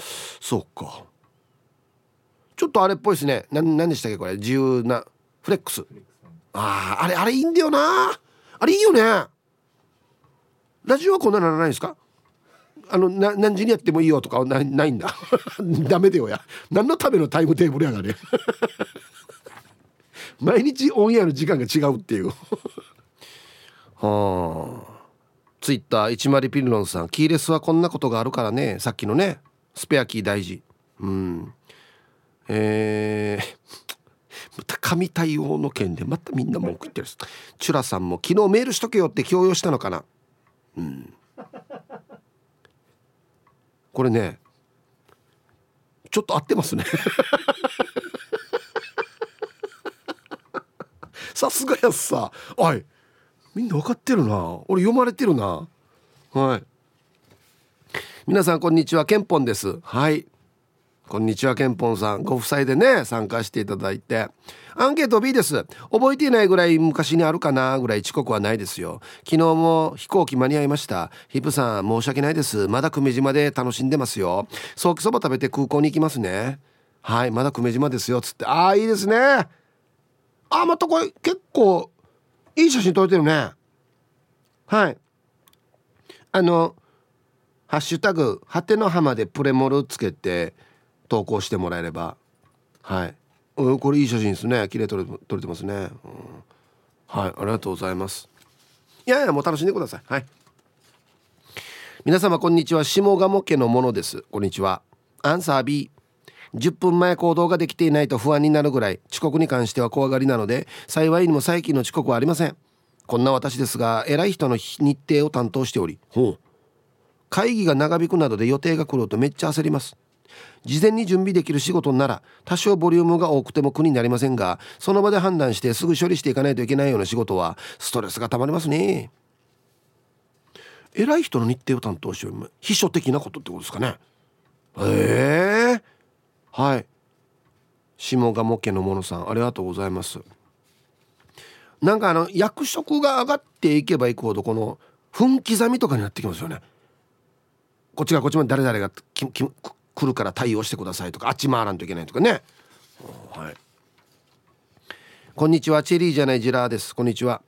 [0.42, 1.04] そうか。
[2.54, 3.46] ちょっとあれっぽいですね。
[3.50, 4.36] 何でしたっけこれ。
[4.36, 5.06] 自由な
[5.40, 5.86] フレックス。
[6.52, 7.78] あああれあれいいんだよな。
[8.58, 9.00] あれいいよね。
[10.84, 11.96] ラジオはこんなならないですか？
[12.88, 15.14] あのな何時にやってもいいよとかないないんだ。
[15.88, 16.40] ダメだよや。
[16.70, 18.14] 何のためのタイムテーブルやがね。
[20.40, 22.28] 毎日オンエアの時間が違うっていう。
[23.96, 24.94] はあ。
[25.60, 27.08] ツイッター一丸ピルロンさん。
[27.08, 28.78] キーレスはこんなことがあるからね。
[28.80, 29.38] さっきのね。
[29.74, 30.62] スペアキー大事。
[31.00, 31.54] うん。
[32.48, 33.56] えー、
[34.58, 37.06] また神対応の件でまたみんな文句言ってる
[37.58, 40.04] チュラさんも昨日メールしとけよって強要したのかな。
[40.76, 41.14] うん。
[43.94, 44.38] これね
[46.10, 46.84] ちょっと合ってますね。
[51.34, 52.30] さすがやっさ。
[52.56, 52.84] はい
[53.54, 54.58] みんな分かってるな。
[54.68, 55.68] 俺読まれてるな。
[56.32, 56.62] はい。
[58.26, 59.06] 皆さんこんにちは。
[59.06, 59.78] ケンポンです。
[59.82, 60.26] はい。
[61.06, 62.22] こんにちはケンポンさん。
[62.22, 64.28] ご夫妻でね参加していただいて。
[64.74, 65.66] アンケート B です。
[65.92, 69.00] 覚えていないぐらい昔にあるかなぐらい遅刻はないですよ。
[69.18, 71.10] 昨日も飛行機間に合いました。
[71.28, 72.68] ヒップさん申し訳ないです。
[72.68, 74.48] まだ久米島で楽しんでますよ。
[74.76, 76.58] ソーキそば食べて空港に行きますね。
[77.02, 78.46] はいまだ久米島ですよつって。
[78.46, 79.16] ああいいですね。
[79.16, 81.90] あまたこれ結構
[82.56, 83.50] いい写真撮れてるね。
[84.66, 84.96] はい。
[86.32, 86.74] あの
[87.68, 90.54] 「ハッシュタグはての浜」でプレモルつけて
[91.14, 92.16] 投稿してもらえれば。
[92.82, 93.14] はい。
[93.56, 94.68] うんこれいい写真ですね。
[94.68, 95.90] 綺麗撮れ撮れてますね、うん、
[97.06, 98.28] はいありがとうございます。
[99.06, 100.02] いやいやもう楽しんでください。
[100.06, 100.26] はい。
[102.04, 102.82] 皆様こんにちは。
[102.82, 104.22] 下鴨家のものです。
[104.32, 104.82] こんにちは。
[105.22, 105.88] アンサー B
[106.56, 112.56] 10分前行動ができていないと不安になるぐらい遅刻に関しては怖がりなので幸いにも最近の遅刻はありません。
[113.06, 116.00] こんな私ですが偉い人の日程を担当しており。
[117.30, 119.96] 会議が長引くなどで予定が来るとめっちゃ焦ります
[120.64, 129.10] 事前に準備できる仕事なら多少ボリュームが多くても苦になりませんがその場で判断してすぐ処理していかないといけないような仕事はストレスがたまりますね。
[130.94, 133.96] 偉い人の日程を担当しており秘書的なことってことですかね。
[134.78, 136.86] ええー、はい。
[137.96, 140.20] 下鴨家のものさんありがとうございます。
[141.82, 144.78] なんかあの役職が上がっていけばいくほどこの
[145.12, 146.60] 分刻みとかになってきますよね。
[147.94, 148.90] こっちがこっちまで誰々が
[149.94, 152.42] 来るから対応してくださいとかあっち回らんといけないとかね。
[153.30, 153.54] はい。
[155.34, 156.94] こんにちはチェリーじゃないジラーです。
[156.94, 157.42] こんにちは。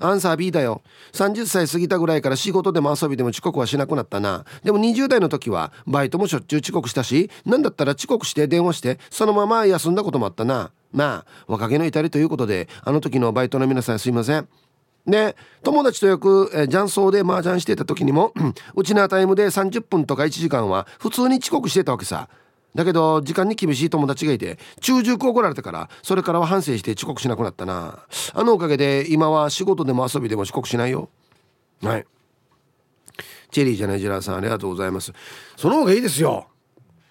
[0.00, 0.82] アンサー B だよ。
[1.12, 4.44] 30歳過ぎたぐらいから仕事でも遊びでも遅刻はしなくなったな。
[4.64, 10.72] でも20代の時はバイトもしょっちゅう遅刻したし何だったら遅刻して電話してそのまま休んだこともあったな。
[10.92, 14.48] まあ若気の至りということであの時のバイトの皆さんすいません。
[15.06, 18.32] で友達とよく、えー、雀荘で麻雀してた時にも
[18.74, 22.28] うちなタイムで30分とか1時間は普通に遅刻してたわけさ。
[22.74, 28.04] だけど時間に厳しい友達がいて中熟怒られてからそれからは反省して遅刻しなくなったな。
[28.34, 31.08] あのおかげで今は仕事でも遊びでも遅刻しないよ。
[31.82, 32.06] はい。
[33.50, 35.12] チェリーじゃないジェラーさんありがとうございます。
[35.56, 36.48] その方がいいですよ。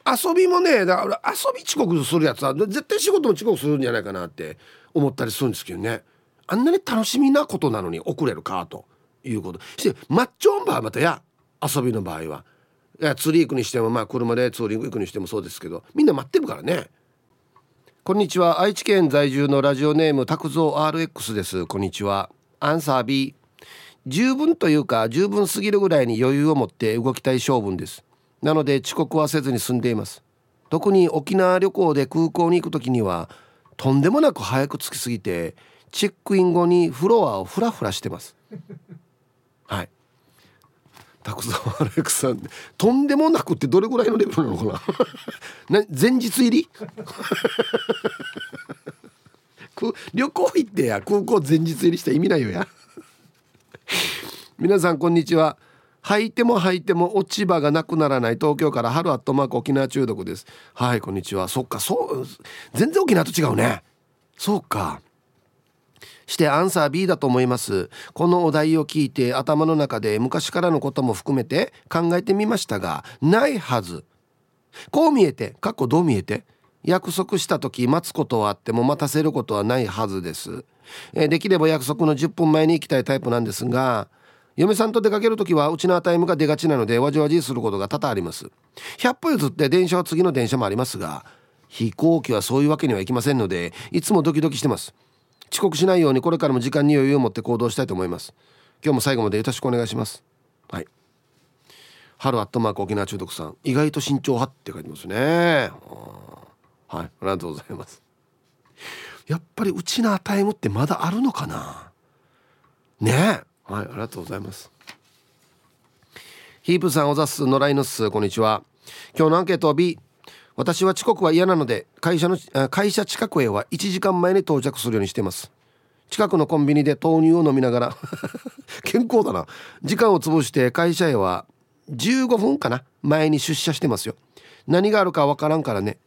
[0.05, 4.57] 遊びもねだから遊び遅刻するやつは絶対仕事も遅刻するんじゃないかなって
[4.93, 6.03] 思ったりするんですけどね。
[6.47, 8.85] あんなに楽しみなことなのに遅れるかと
[9.23, 9.59] いうこと。
[9.77, 11.21] してマッチョンバーまたや
[11.61, 12.45] 遊びの場合は。
[12.99, 16.89] いや釣り行くにしてもまあ車でツーリング行くにしてもそうですけどみんな待ってるからね。
[18.03, 18.61] こんにちは。
[18.61, 21.65] 愛知県在住のラジオネーム拓蔵 RX です。
[21.65, 22.29] こんにちは。
[22.59, 23.35] アンサー B
[24.07, 28.05] 十分というか十分すぎるぐらいに余裕を持って動きたい性分です。
[28.41, 30.23] なので遅刻はせずに済んでいます。
[30.69, 33.29] 特に沖縄旅行で空港に行く時には
[33.75, 35.55] とんでもなく早く着きすぎて
[35.91, 38.35] チェックイン後にフロアをフラフラしてます。
[39.67, 39.89] はい。
[41.23, 42.41] たくさんアレクさん
[42.77, 44.81] とんでもなくってどれぐらいのレベルなのか
[45.69, 45.83] な？
[45.91, 46.69] 前日入り？
[50.13, 51.01] 旅行行ってや？
[51.01, 52.67] 空港前日入りした意味ないよや。
[54.57, 55.57] 皆さんこんにちは。
[56.03, 58.35] 履いても履いても落ち葉がなくならない。
[58.35, 60.45] 東京から春アットマーク沖縄中毒です。
[60.73, 61.47] はいこんにちは。
[61.49, 62.27] そっかそう
[62.73, 63.83] 全然沖縄と違うね。
[64.37, 65.01] そうか
[66.27, 67.89] してアンサー B だと思います。
[68.13, 74.05] このお題を聞いて頭の中で昔からのことも含めて考えてみましたがないはず。
[74.91, 76.45] こう見えてかっこどう見えて
[76.83, 80.63] 約束した時待つことはあっても待たせることはないはずです、
[81.13, 84.07] できれば約束の10分前に行きたいタイプなんですが
[84.55, 88.49] 嫁さんと出かける時はうちのアタイムが出がちなのでわじわじすることが多々あります。
[88.99, 91.25] 100歩譲って電車は次の電車もありますが
[91.67, 94.93] 飛行機はそういうわけにはいきませんのでいつもドキドキしてます。
[95.51, 98.33] 遅刻しないようにこれからも時間に余裕を持って行動したいと思います。
[98.83, 100.23] 今日も最後までよろしくお願いします。
[100.69, 100.87] はい。
[102.17, 103.57] 春アットマーク沖縄中毒さん。
[103.63, 105.71] 意外と慎重派って書いてますね。
[106.87, 107.05] はい。
[107.05, 108.01] ありがとうございます。
[109.27, 111.91] やっぱりうちのタイムってまだあるのかな？
[112.99, 113.41] ね。
[113.65, 113.85] はい。
[113.85, 114.71] ありがとうございます。
[116.61, 117.45] ヒープさんおざす。
[117.45, 118.09] 野良犬っす。
[118.11, 118.63] こんにちは。
[119.17, 119.99] 今日のアンケート B
[120.57, 122.35] 私は遅刻は嫌なので会社の
[122.69, 125.51] 会社近くへは1時間前に到着するようにしています。
[126.09, 127.97] 近くのコンビニで豆乳を飲みながら
[128.83, 129.45] 健康だな。
[129.83, 131.45] 時間を潰して会社へは
[131.91, 134.15] 15分かな前に出社してますよ。
[134.65, 135.99] 何があるかわからんからね。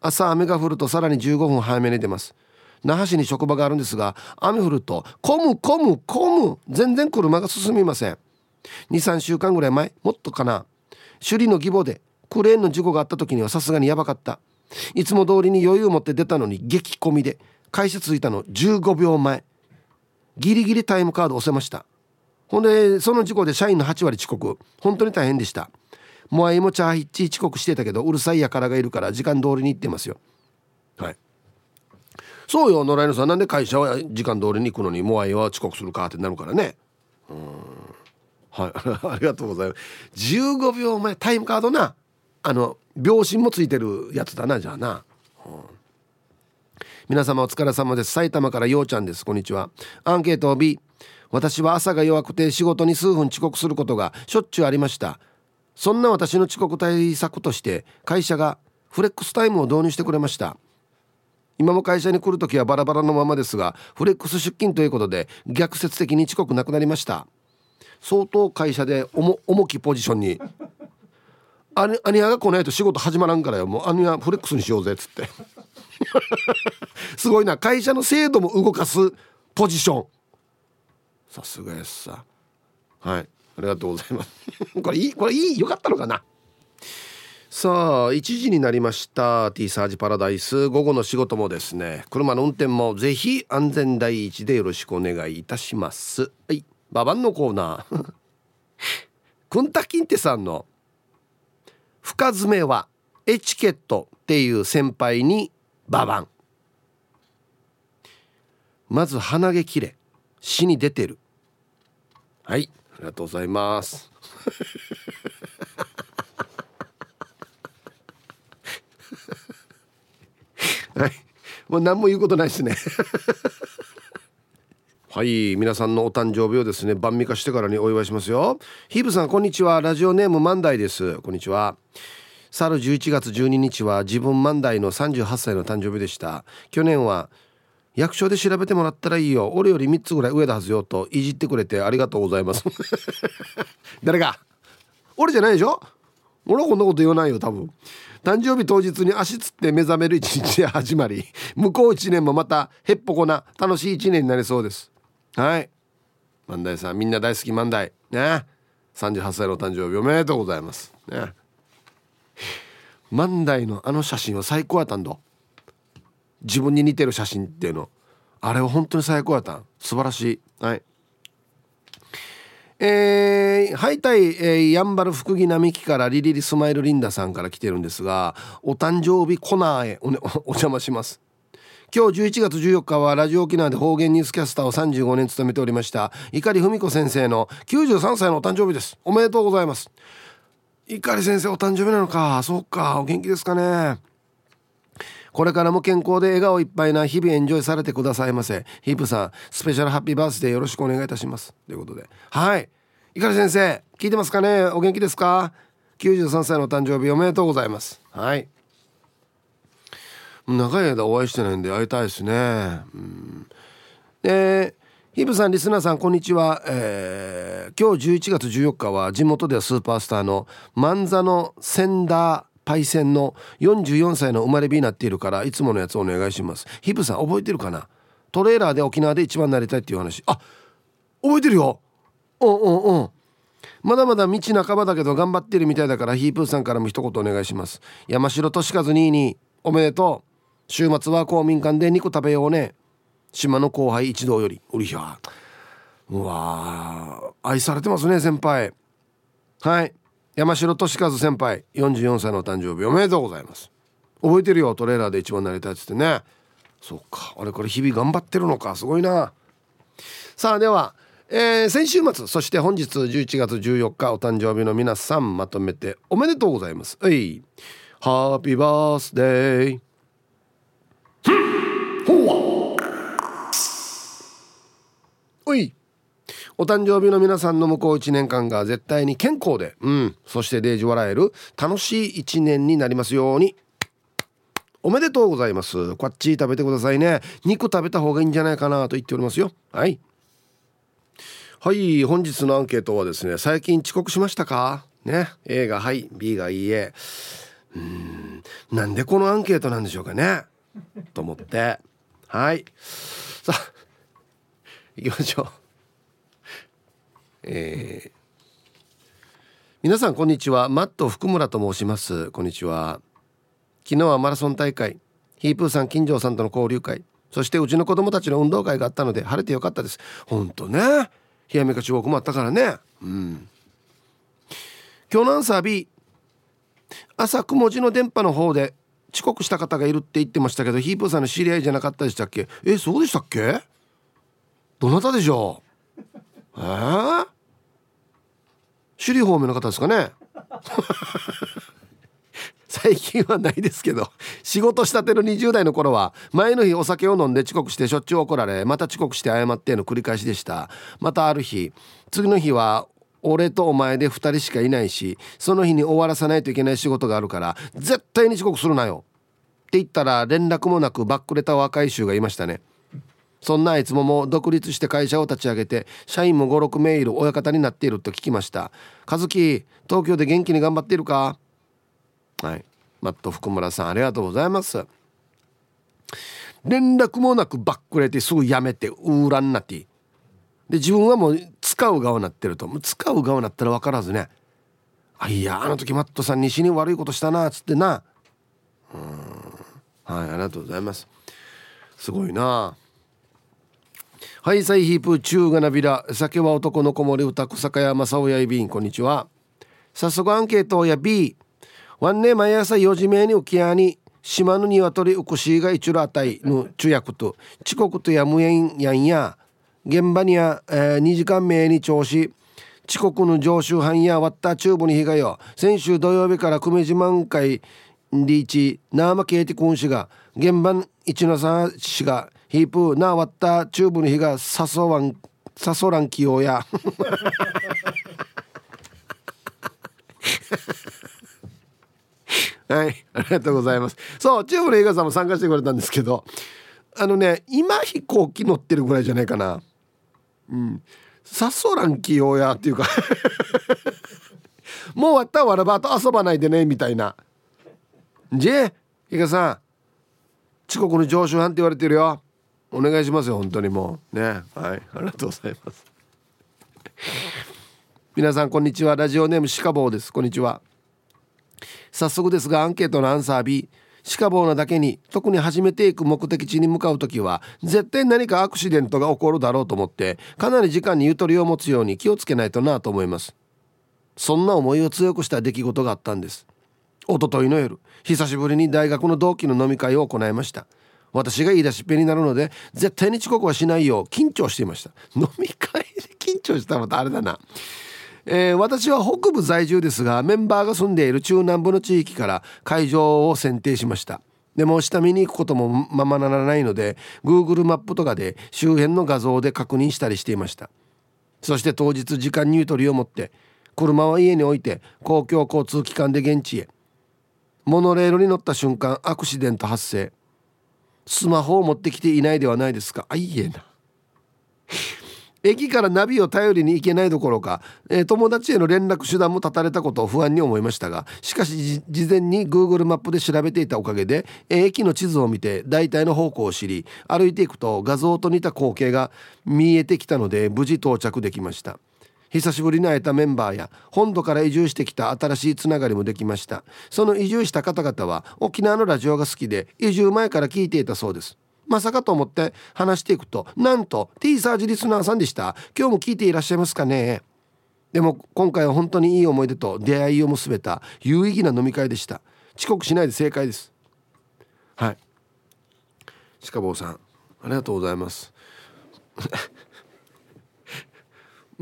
[0.00, 2.36] 朝雨が降るとさらに15分早めに出ます。
[2.84, 6.58] 那覇市に職場があるんですが雨降ると混む混む混む。
[6.68, 8.18] 全然車が進みません。
[8.92, 10.66] 23週間ぐらい前もっとかな。
[11.18, 12.00] 首里の義母で
[12.32, 14.40] クレーンの事故があった時にはさすがにやばかった。
[14.94, 17.36] いつも通りに余裕を持って出たのに激混みで
[17.70, 19.44] 会社着いたの15秒前。
[20.38, 21.84] ギリギリタイムカード押せました。
[22.48, 24.58] ほんでその事故で社員の8割遅刻。
[24.80, 25.70] 本当に大変でした。
[26.30, 30.16] もあいもチャーヒッチ遅刻してたけどうるさいやからがいるから時間通りに行ってますよ。
[30.96, 31.16] はい。
[32.48, 33.28] そうよ野良犬さん。
[33.28, 36.76] なんで会社は時間通りに行くのにモアイは遅刻するかってなるからね。
[37.28, 37.36] うん。
[38.48, 38.72] はい。
[39.06, 39.74] ありがとうございま
[40.14, 40.34] す。
[40.34, 41.94] 15秒前タイムカードな。
[42.44, 45.04] あの秒針もついてるやつだなじゃあな、
[45.46, 45.52] うん、
[47.08, 48.10] 皆様お疲れ様です。
[48.10, 49.24] 埼玉からようちゃんです。
[49.24, 49.70] こんにちは。
[50.02, 50.80] アンケートを B
[51.30, 55.20] 私は朝が弱くて仕事に数分遅刻することがしょっちゅうありました。
[55.76, 58.58] そんな私の遅刻対策として会社が
[58.90, 60.56] フレックスタイムを導入してくれました。
[61.58, 67.28] 今も会社に来る時はバラバラのままですがフレックス出勤ということで逆説的に遅刻なくなりました。
[68.00, 70.40] 相当会社で重きポジションに
[71.74, 73.66] アニアニアが来ないと仕事始まらんからよ。
[73.66, 75.28] もうアニアフレックスにしようぜっつって。
[77.16, 77.56] すごいな。
[77.56, 78.98] 会社の制度も動かす
[79.54, 80.06] ポジション。
[81.28, 82.24] さすがやすさ。
[83.00, 83.28] はい。
[83.56, 84.30] ありがとうございます。
[84.82, 86.22] これいいこれいいよかったのかな。
[87.50, 89.52] さあ1時になりました。
[89.52, 90.68] T サージパラダイス。
[90.68, 92.04] 午後の仕事もですね。
[92.10, 96.32] 車の運転もぜひ安全第一でよろしくお願いいたします。
[96.48, 96.64] はい。
[96.90, 98.12] ババンのコーナー。
[99.50, 100.64] クンタキンテさんの
[102.02, 102.88] 深爪は
[103.26, 105.50] エチケットっていう先輩に
[105.88, 106.28] ババン。
[108.88, 109.96] まず鼻毛切れ
[110.40, 111.18] 死に出てる。
[112.44, 114.10] はいありがとうございます。
[120.94, 121.12] はい
[121.68, 122.76] もう何も言うことないですね。
[125.14, 128.58] はい皆さんのお誕生日をですね晩味化してからにお祝いしますよ。
[128.88, 129.82] ヒーブさんこんにちは。
[129.82, 131.20] ラジオネーム万代です。
[131.20, 131.76] こんにちは。
[132.50, 136.46] 去る11月12日は自分万代の38歳の誕生日でした。
[136.70, 137.28] 去年は
[137.94, 139.52] 役所で調べてもらったらいいよ。
[139.54, 142.64] 俺より3つぐらい上だはずよといじってくれてありがとうございます。
[144.02, 144.38] 誰が？
[145.18, 145.78] 俺じゃないでしょ？
[146.46, 147.70] 俺はこんなこと言わないよ多分。
[148.24, 154.91] 誕生日当日に足つって目覚める一日で始まり向こう1年もまたへっぽこな楽しい1年になりそうです。
[155.36, 155.70] はい。
[156.46, 158.44] 万代さんみんな大好き万代ね。
[158.94, 160.94] 38歳の誕生日おめでとうございます。
[161.08, 161.32] ね。
[163.10, 165.16] 万代のあの写真は最高やったんだ
[166.42, 167.88] 自分に似てる写真っていうの。
[168.40, 169.66] あれは本当に最高やったん。
[169.78, 170.40] 素晴らしい。
[170.60, 170.82] はい。
[172.84, 181.20] えー、はいたい、えー、やんばる福木並木からリリリスマイルリンダさんから来てるんですがお誕生日コナーへお,、ね、お邪魔します。
[181.94, 188.98] 今日11月14日はラジオ沖縄で方言ニュースキャスターを35年務めておりました碇文子先生の93歳のお誕生日です。
[189.04, 189.90] おめでとうございます。
[190.88, 192.42] 碇先生お誕生日なのか。
[192.42, 192.98] そうか。
[192.98, 193.98] お元気ですかね。
[195.32, 198.64] これからも健康で笑顔いっぱいな日々エンジョイされてくださいませ。
[198.80, 201.52] ヒープさんスペシャルハッピーバースデーよろしくお願いいたします。
[201.66, 202.08] ということで。
[202.30, 202.70] はい。
[203.14, 204.64] 碇先生聞いてますかね。
[204.64, 205.52] お元気ですか
[205.98, 208.00] ？93歳のお誕生日おめでとうございます。
[208.12, 208.48] はい。
[210.46, 212.80] 長い間お会いしてないんで会いたいですね。
[212.94, 213.46] うん、
[214.22, 214.74] で
[215.12, 226.66] ヒブさんリスナーさんこんにちは、えー、今日11月14日は地元ではスーパースターの万座のセンダーパイセンの44歳の生まれ日になっているからいつものやつお願いします。
[226.80, 227.88] ヒブさん覚えてるかな？
[228.30, 230.22] トレーラーで沖縄で一番なりたいっていう話。
[230.26, 230.38] あ
[231.22, 231.80] 覚えてるよ。
[232.40, 233.10] うんうんうん。
[233.82, 237.80] まだまだ道半ばだけど頑張ってるみたいだからヒープーさんからも一言お願いします。
[238.08, 240.31] 山城俊和ににおめでとう。
[240.72, 242.74] 週末は公民館で肉食べようね。
[243.30, 245.18] 島の後輩一同よりうりひゃ
[246.08, 248.72] うわ愛されてますね先輩。
[249.60, 249.92] はい。
[250.34, 253.70] 山城俊和先輩44歳のお誕生日おめでとうございます。
[254.22, 256.22] 覚えてるよトレーラーで一番なりたいっつってね。
[256.80, 259.34] そうかあれこれ日々頑張ってるのかすごいな。
[260.36, 260.94] さあでは、
[261.28, 266.96] えー、先週末そして本日11月14日お誕生日の皆さんまとめておめでとうございます。
[266.98, 267.42] はい。
[268.00, 269.80] ハッピーバースデー
[272.04, 272.76] ほわ
[275.52, 275.74] おい。
[276.56, 283.54] お誕生日の皆さんの向こう1年間が絶対に健康で、うん、そしてデージ笑える楽しい1年になりますように。
[284.82, 285.94] おめでとうございます。
[285.96, 287.20] こっち食べてくださいね。
[287.44, 289.52] 肉食べた方がいいんじゃないかなと言っておりますよ。
[289.72, 290.00] はい。
[291.60, 294.86] はい本日のアンケートはですね最近遅刻しましたか？
[295.04, 295.28] ね。
[295.44, 296.08] A がはい。
[296.12, 296.94] B がいいえ。
[297.76, 298.42] うん。
[298.72, 300.44] なんでこのアンケートなんでしょうかね。
[301.12, 301.78] と思って。
[302.28, 302.64] はい。
[302.78, 303.71] さあ
[305.02, 305.48] 行きましょう。
[307.44, 308.10] えー、
[309.82, 310.68] 皆さんこんにちは。
[310.68, 312.30] マット福村と申します。
[312.30, 313.00] こんにちは。
[313.84, 314.98] 昨日はマラソン大会。
[315.38, 317.02] ヒープーさん金城さんとの交流会。
[317.32, 319.98] そしてうちの子供たちの運動会があったので晴れてよかったです。
[320.26, 321.10] ほんとね。
[321.52, 322.76] 冷やめか中国もあったからね。
[323.02, 323.48] うん。
[325.12, 325.88] 今日のアンサー B
[327.16, 328.74] 朝雲字の電波の方で
[329.12, 332.48] 遅刻した方がいるって言ってましたけどヒープーさんの知り合いじゃなかったでしたっけ？
[332.64, 333.60] えそうでしたっけ？
[334.82, 335.62] どなたでしょ
[335.96, 336.00] う？
[336.58, 336.60] え？
[336.60, 337.26] ー、
[338.98, 340.10] 首里方面の方ですかね？
[342.66, 344.10] 最近はないですけど
[344.42, 350.68] 仕事したての20代の頃は前の日お酒を飲んで遅刻してしょっちゅう怒られまた遅刻して謝っての繰り返しでした。
[350.98, 351.72] またある日
[352.10, 352.88] 次の日は
[353.22, 359.04] 俺とお前で2人しかいないしその日に終わらさないといけない仕事があるから絶対に遅刻するなよ。
[359.68, 362.60] って言ったら連絡もなくバックれた若い衆がいましたね。
[363.42, 368.70] そんなあいつももう独立して会社を立ち上げて社員も56名いる親方になっていると聞きました。
[369.10, 371.36] 和樹東京で元気に頑張っているか？
[372.40, 372.64] はい。
[373.00, 374.86] マット福村さんありがとうございます。
[376.64, 379.80] 連絡もなくバックれてすぐやめてウーランなって。
[380.70, 382.68] で自分はもう使う側になってると。
[382.80, 384.28] 使う側になったら分からずね。
[385.18, 388.04] あいやあの時マットさん西に悪いことしたなっつってな。
[388.94, 389.00] うん。
[390.04, 391.08] はいありがとうございます。
[391.96, 392.76] すごいな。
[394.42, 396.04] ハイサイヒープ中がなびら。
[396.12, 398.68] 酒は男の子守歌小坂屋正親いびん。
[398.68, 399.26] こんにちは。
[399.94, 401.36] 早速アンケートや B
[402.00, 403.98] ワンネ毎朝4時目に浮き屋に。
[404.22, 407.36] 島の鶏うくしが一路あたいの中役と。
[407.66, 409.36] 遅刻とや無縁やんや。
[409.84, 412.32] 現場には、えー、2時間目に調子。
[412.88, 417.62] 遅刻の常習犯や割ったチューブに被害よ先週土曜日から久米島満開
[418.12, 418.80] リーチ。
[418.92, 420.08] ナーマケーティ君氏が。
[420.36, 425.16] 現場一のさ氏がヒープな割ったチューブの日がさそわん
[425.56, 426.60] さそらん起用や。
[432.68, 433.96] はいありがとうございます。
[434.18, 436.26] そうチューブの映画さんも参加してくれたんですけど
[436.94, 439.62] あのね今飛行機乗ってるぐらいじゃないかな。
[440.50, 440.82] うん。
[441.24, 442.84] さそらん起用やっていうか。
[444.94, 447.16] もう終わったらわらばと遊ばないでねみたいな。
[448.30, 448.72] じゃあ
[449.16, 449.58] かさん
[450.68, 452.20] 遅刻の常習犯って言われてるよ。
[452.72, 454.16] お願いしますよ本当にもう。
[454.16, 454.22] ね。
[454.54, 454.82] はい。
[454.94, 455.84] ありがとうございます。
[458.16, 458.96] 皆さんこんにちは。
[458.96, 460.10] ラジオネームシカボーです。
[460.10, 460.62] こんにちは。
[461.92, 463.68] 早速ですがアンケートのアンサー B
[464.02, 473.34] シカボーなだけに特に初めて行く目的地に向かう時は絶対何かアクシデントが起こるだろうと思ってかなり時間にゆとりを持つように気をつけないとなと思います。
[474.16, 476.46] そんな思いを強くした出来事があったんです。
[477.06, 480.66] 一昨日の夜久しぶりに大学の同期の飲み会を行いました。
[481.12, 484.90] 私が言い出しっぺになるので絶対に遅刻はしないよう緊張していました。
[485.14, 485.88] 飲み会で
[486.18, 487.38] 緊張したらまたあれだな、
[488.24, 494.20] えー、私は北部在住ですがメンバーが住んでいる中南部の地域から会場を選定しました。
[494.56, 500.70] でも下見に行くこともままならないので Google マップとかで周辺の画像で確認したりしていました。
[501.40, 503.32] そして当日時間にゆとりを持って
[503.74, 506.68] 車は家に置いて公共交通機関で現地へ。
[507.64, 510.12] モノレールに乗った瞬間アクシデント発生。
[511.06, 513.06] スマホを持ってきていないではないですか。
[513.08, 513.64] あいえな。
[515.44, 529.10] 駅からナビを頼りに行けないどころか、えー、友達への連絡手段も断たれたことを不安に思いましたがしかし事前に Google マップで調べていたおかげで、えー、駅の地図を見て大体の方向を知り歩いていくと画像と似た光景が
[529.44, 531.78] 見えてきたので無事到着できました。
[532.32, 536.64] 久しぶりに会えたメンバーや本土から移住してきた新しいつながりもできました。
[536.90, 541.36] その移住した方々は沖縄のラジオが好きで移住前から聞いていたそうです。
[541.68, 545.54] まさかと思って話していくとなんと T サージリスナーさんでした。
[545.78, 547.22] 今日も聞いていらっしゃいますかね。
[547.92, 552.22] でも今回は本当にいい思い出と出会いを結べた有意義な飲み会でした。
[552.56, 553.72] 遅刻しないで正解です。
[554.76, 554.96] はい。
[556.50, 556.98] 鹿坊さんあ
[557.44, 558.32] りがとうございます。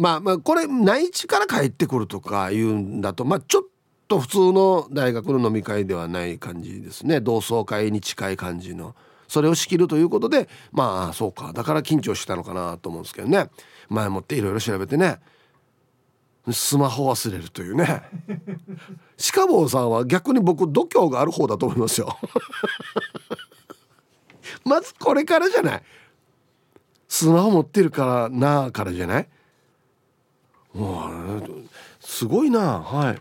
[0.00, 3.62] まあまあこれ内地から帰ってくるとか言うんだとまあちょっ
[4.08, 7.20] と普通の大学の飲み会ではない感じですね。
[7.20, 8.96] 同窓会に近い感じの。
[9.28, 11.52] それを仕切るということでまあそうか。
[11.52, 13.50] だから緊張したのかなと思うんですけどね。
[13.90, 15.20] 前もっていろいろ調べてね。
[16.50, 18.02] スマホ忘れるというね。
[19.34, 22.16] 鹿坊さんは逆に僕度胸がある方だと思いますよ。
[24.64, 25.82] まずこれからじゃない。
[27.06, 29.28] スマホ持ってるからなからじゃない。
[32.00, 32.80] すごいな。
[32.80, 33.18] はい。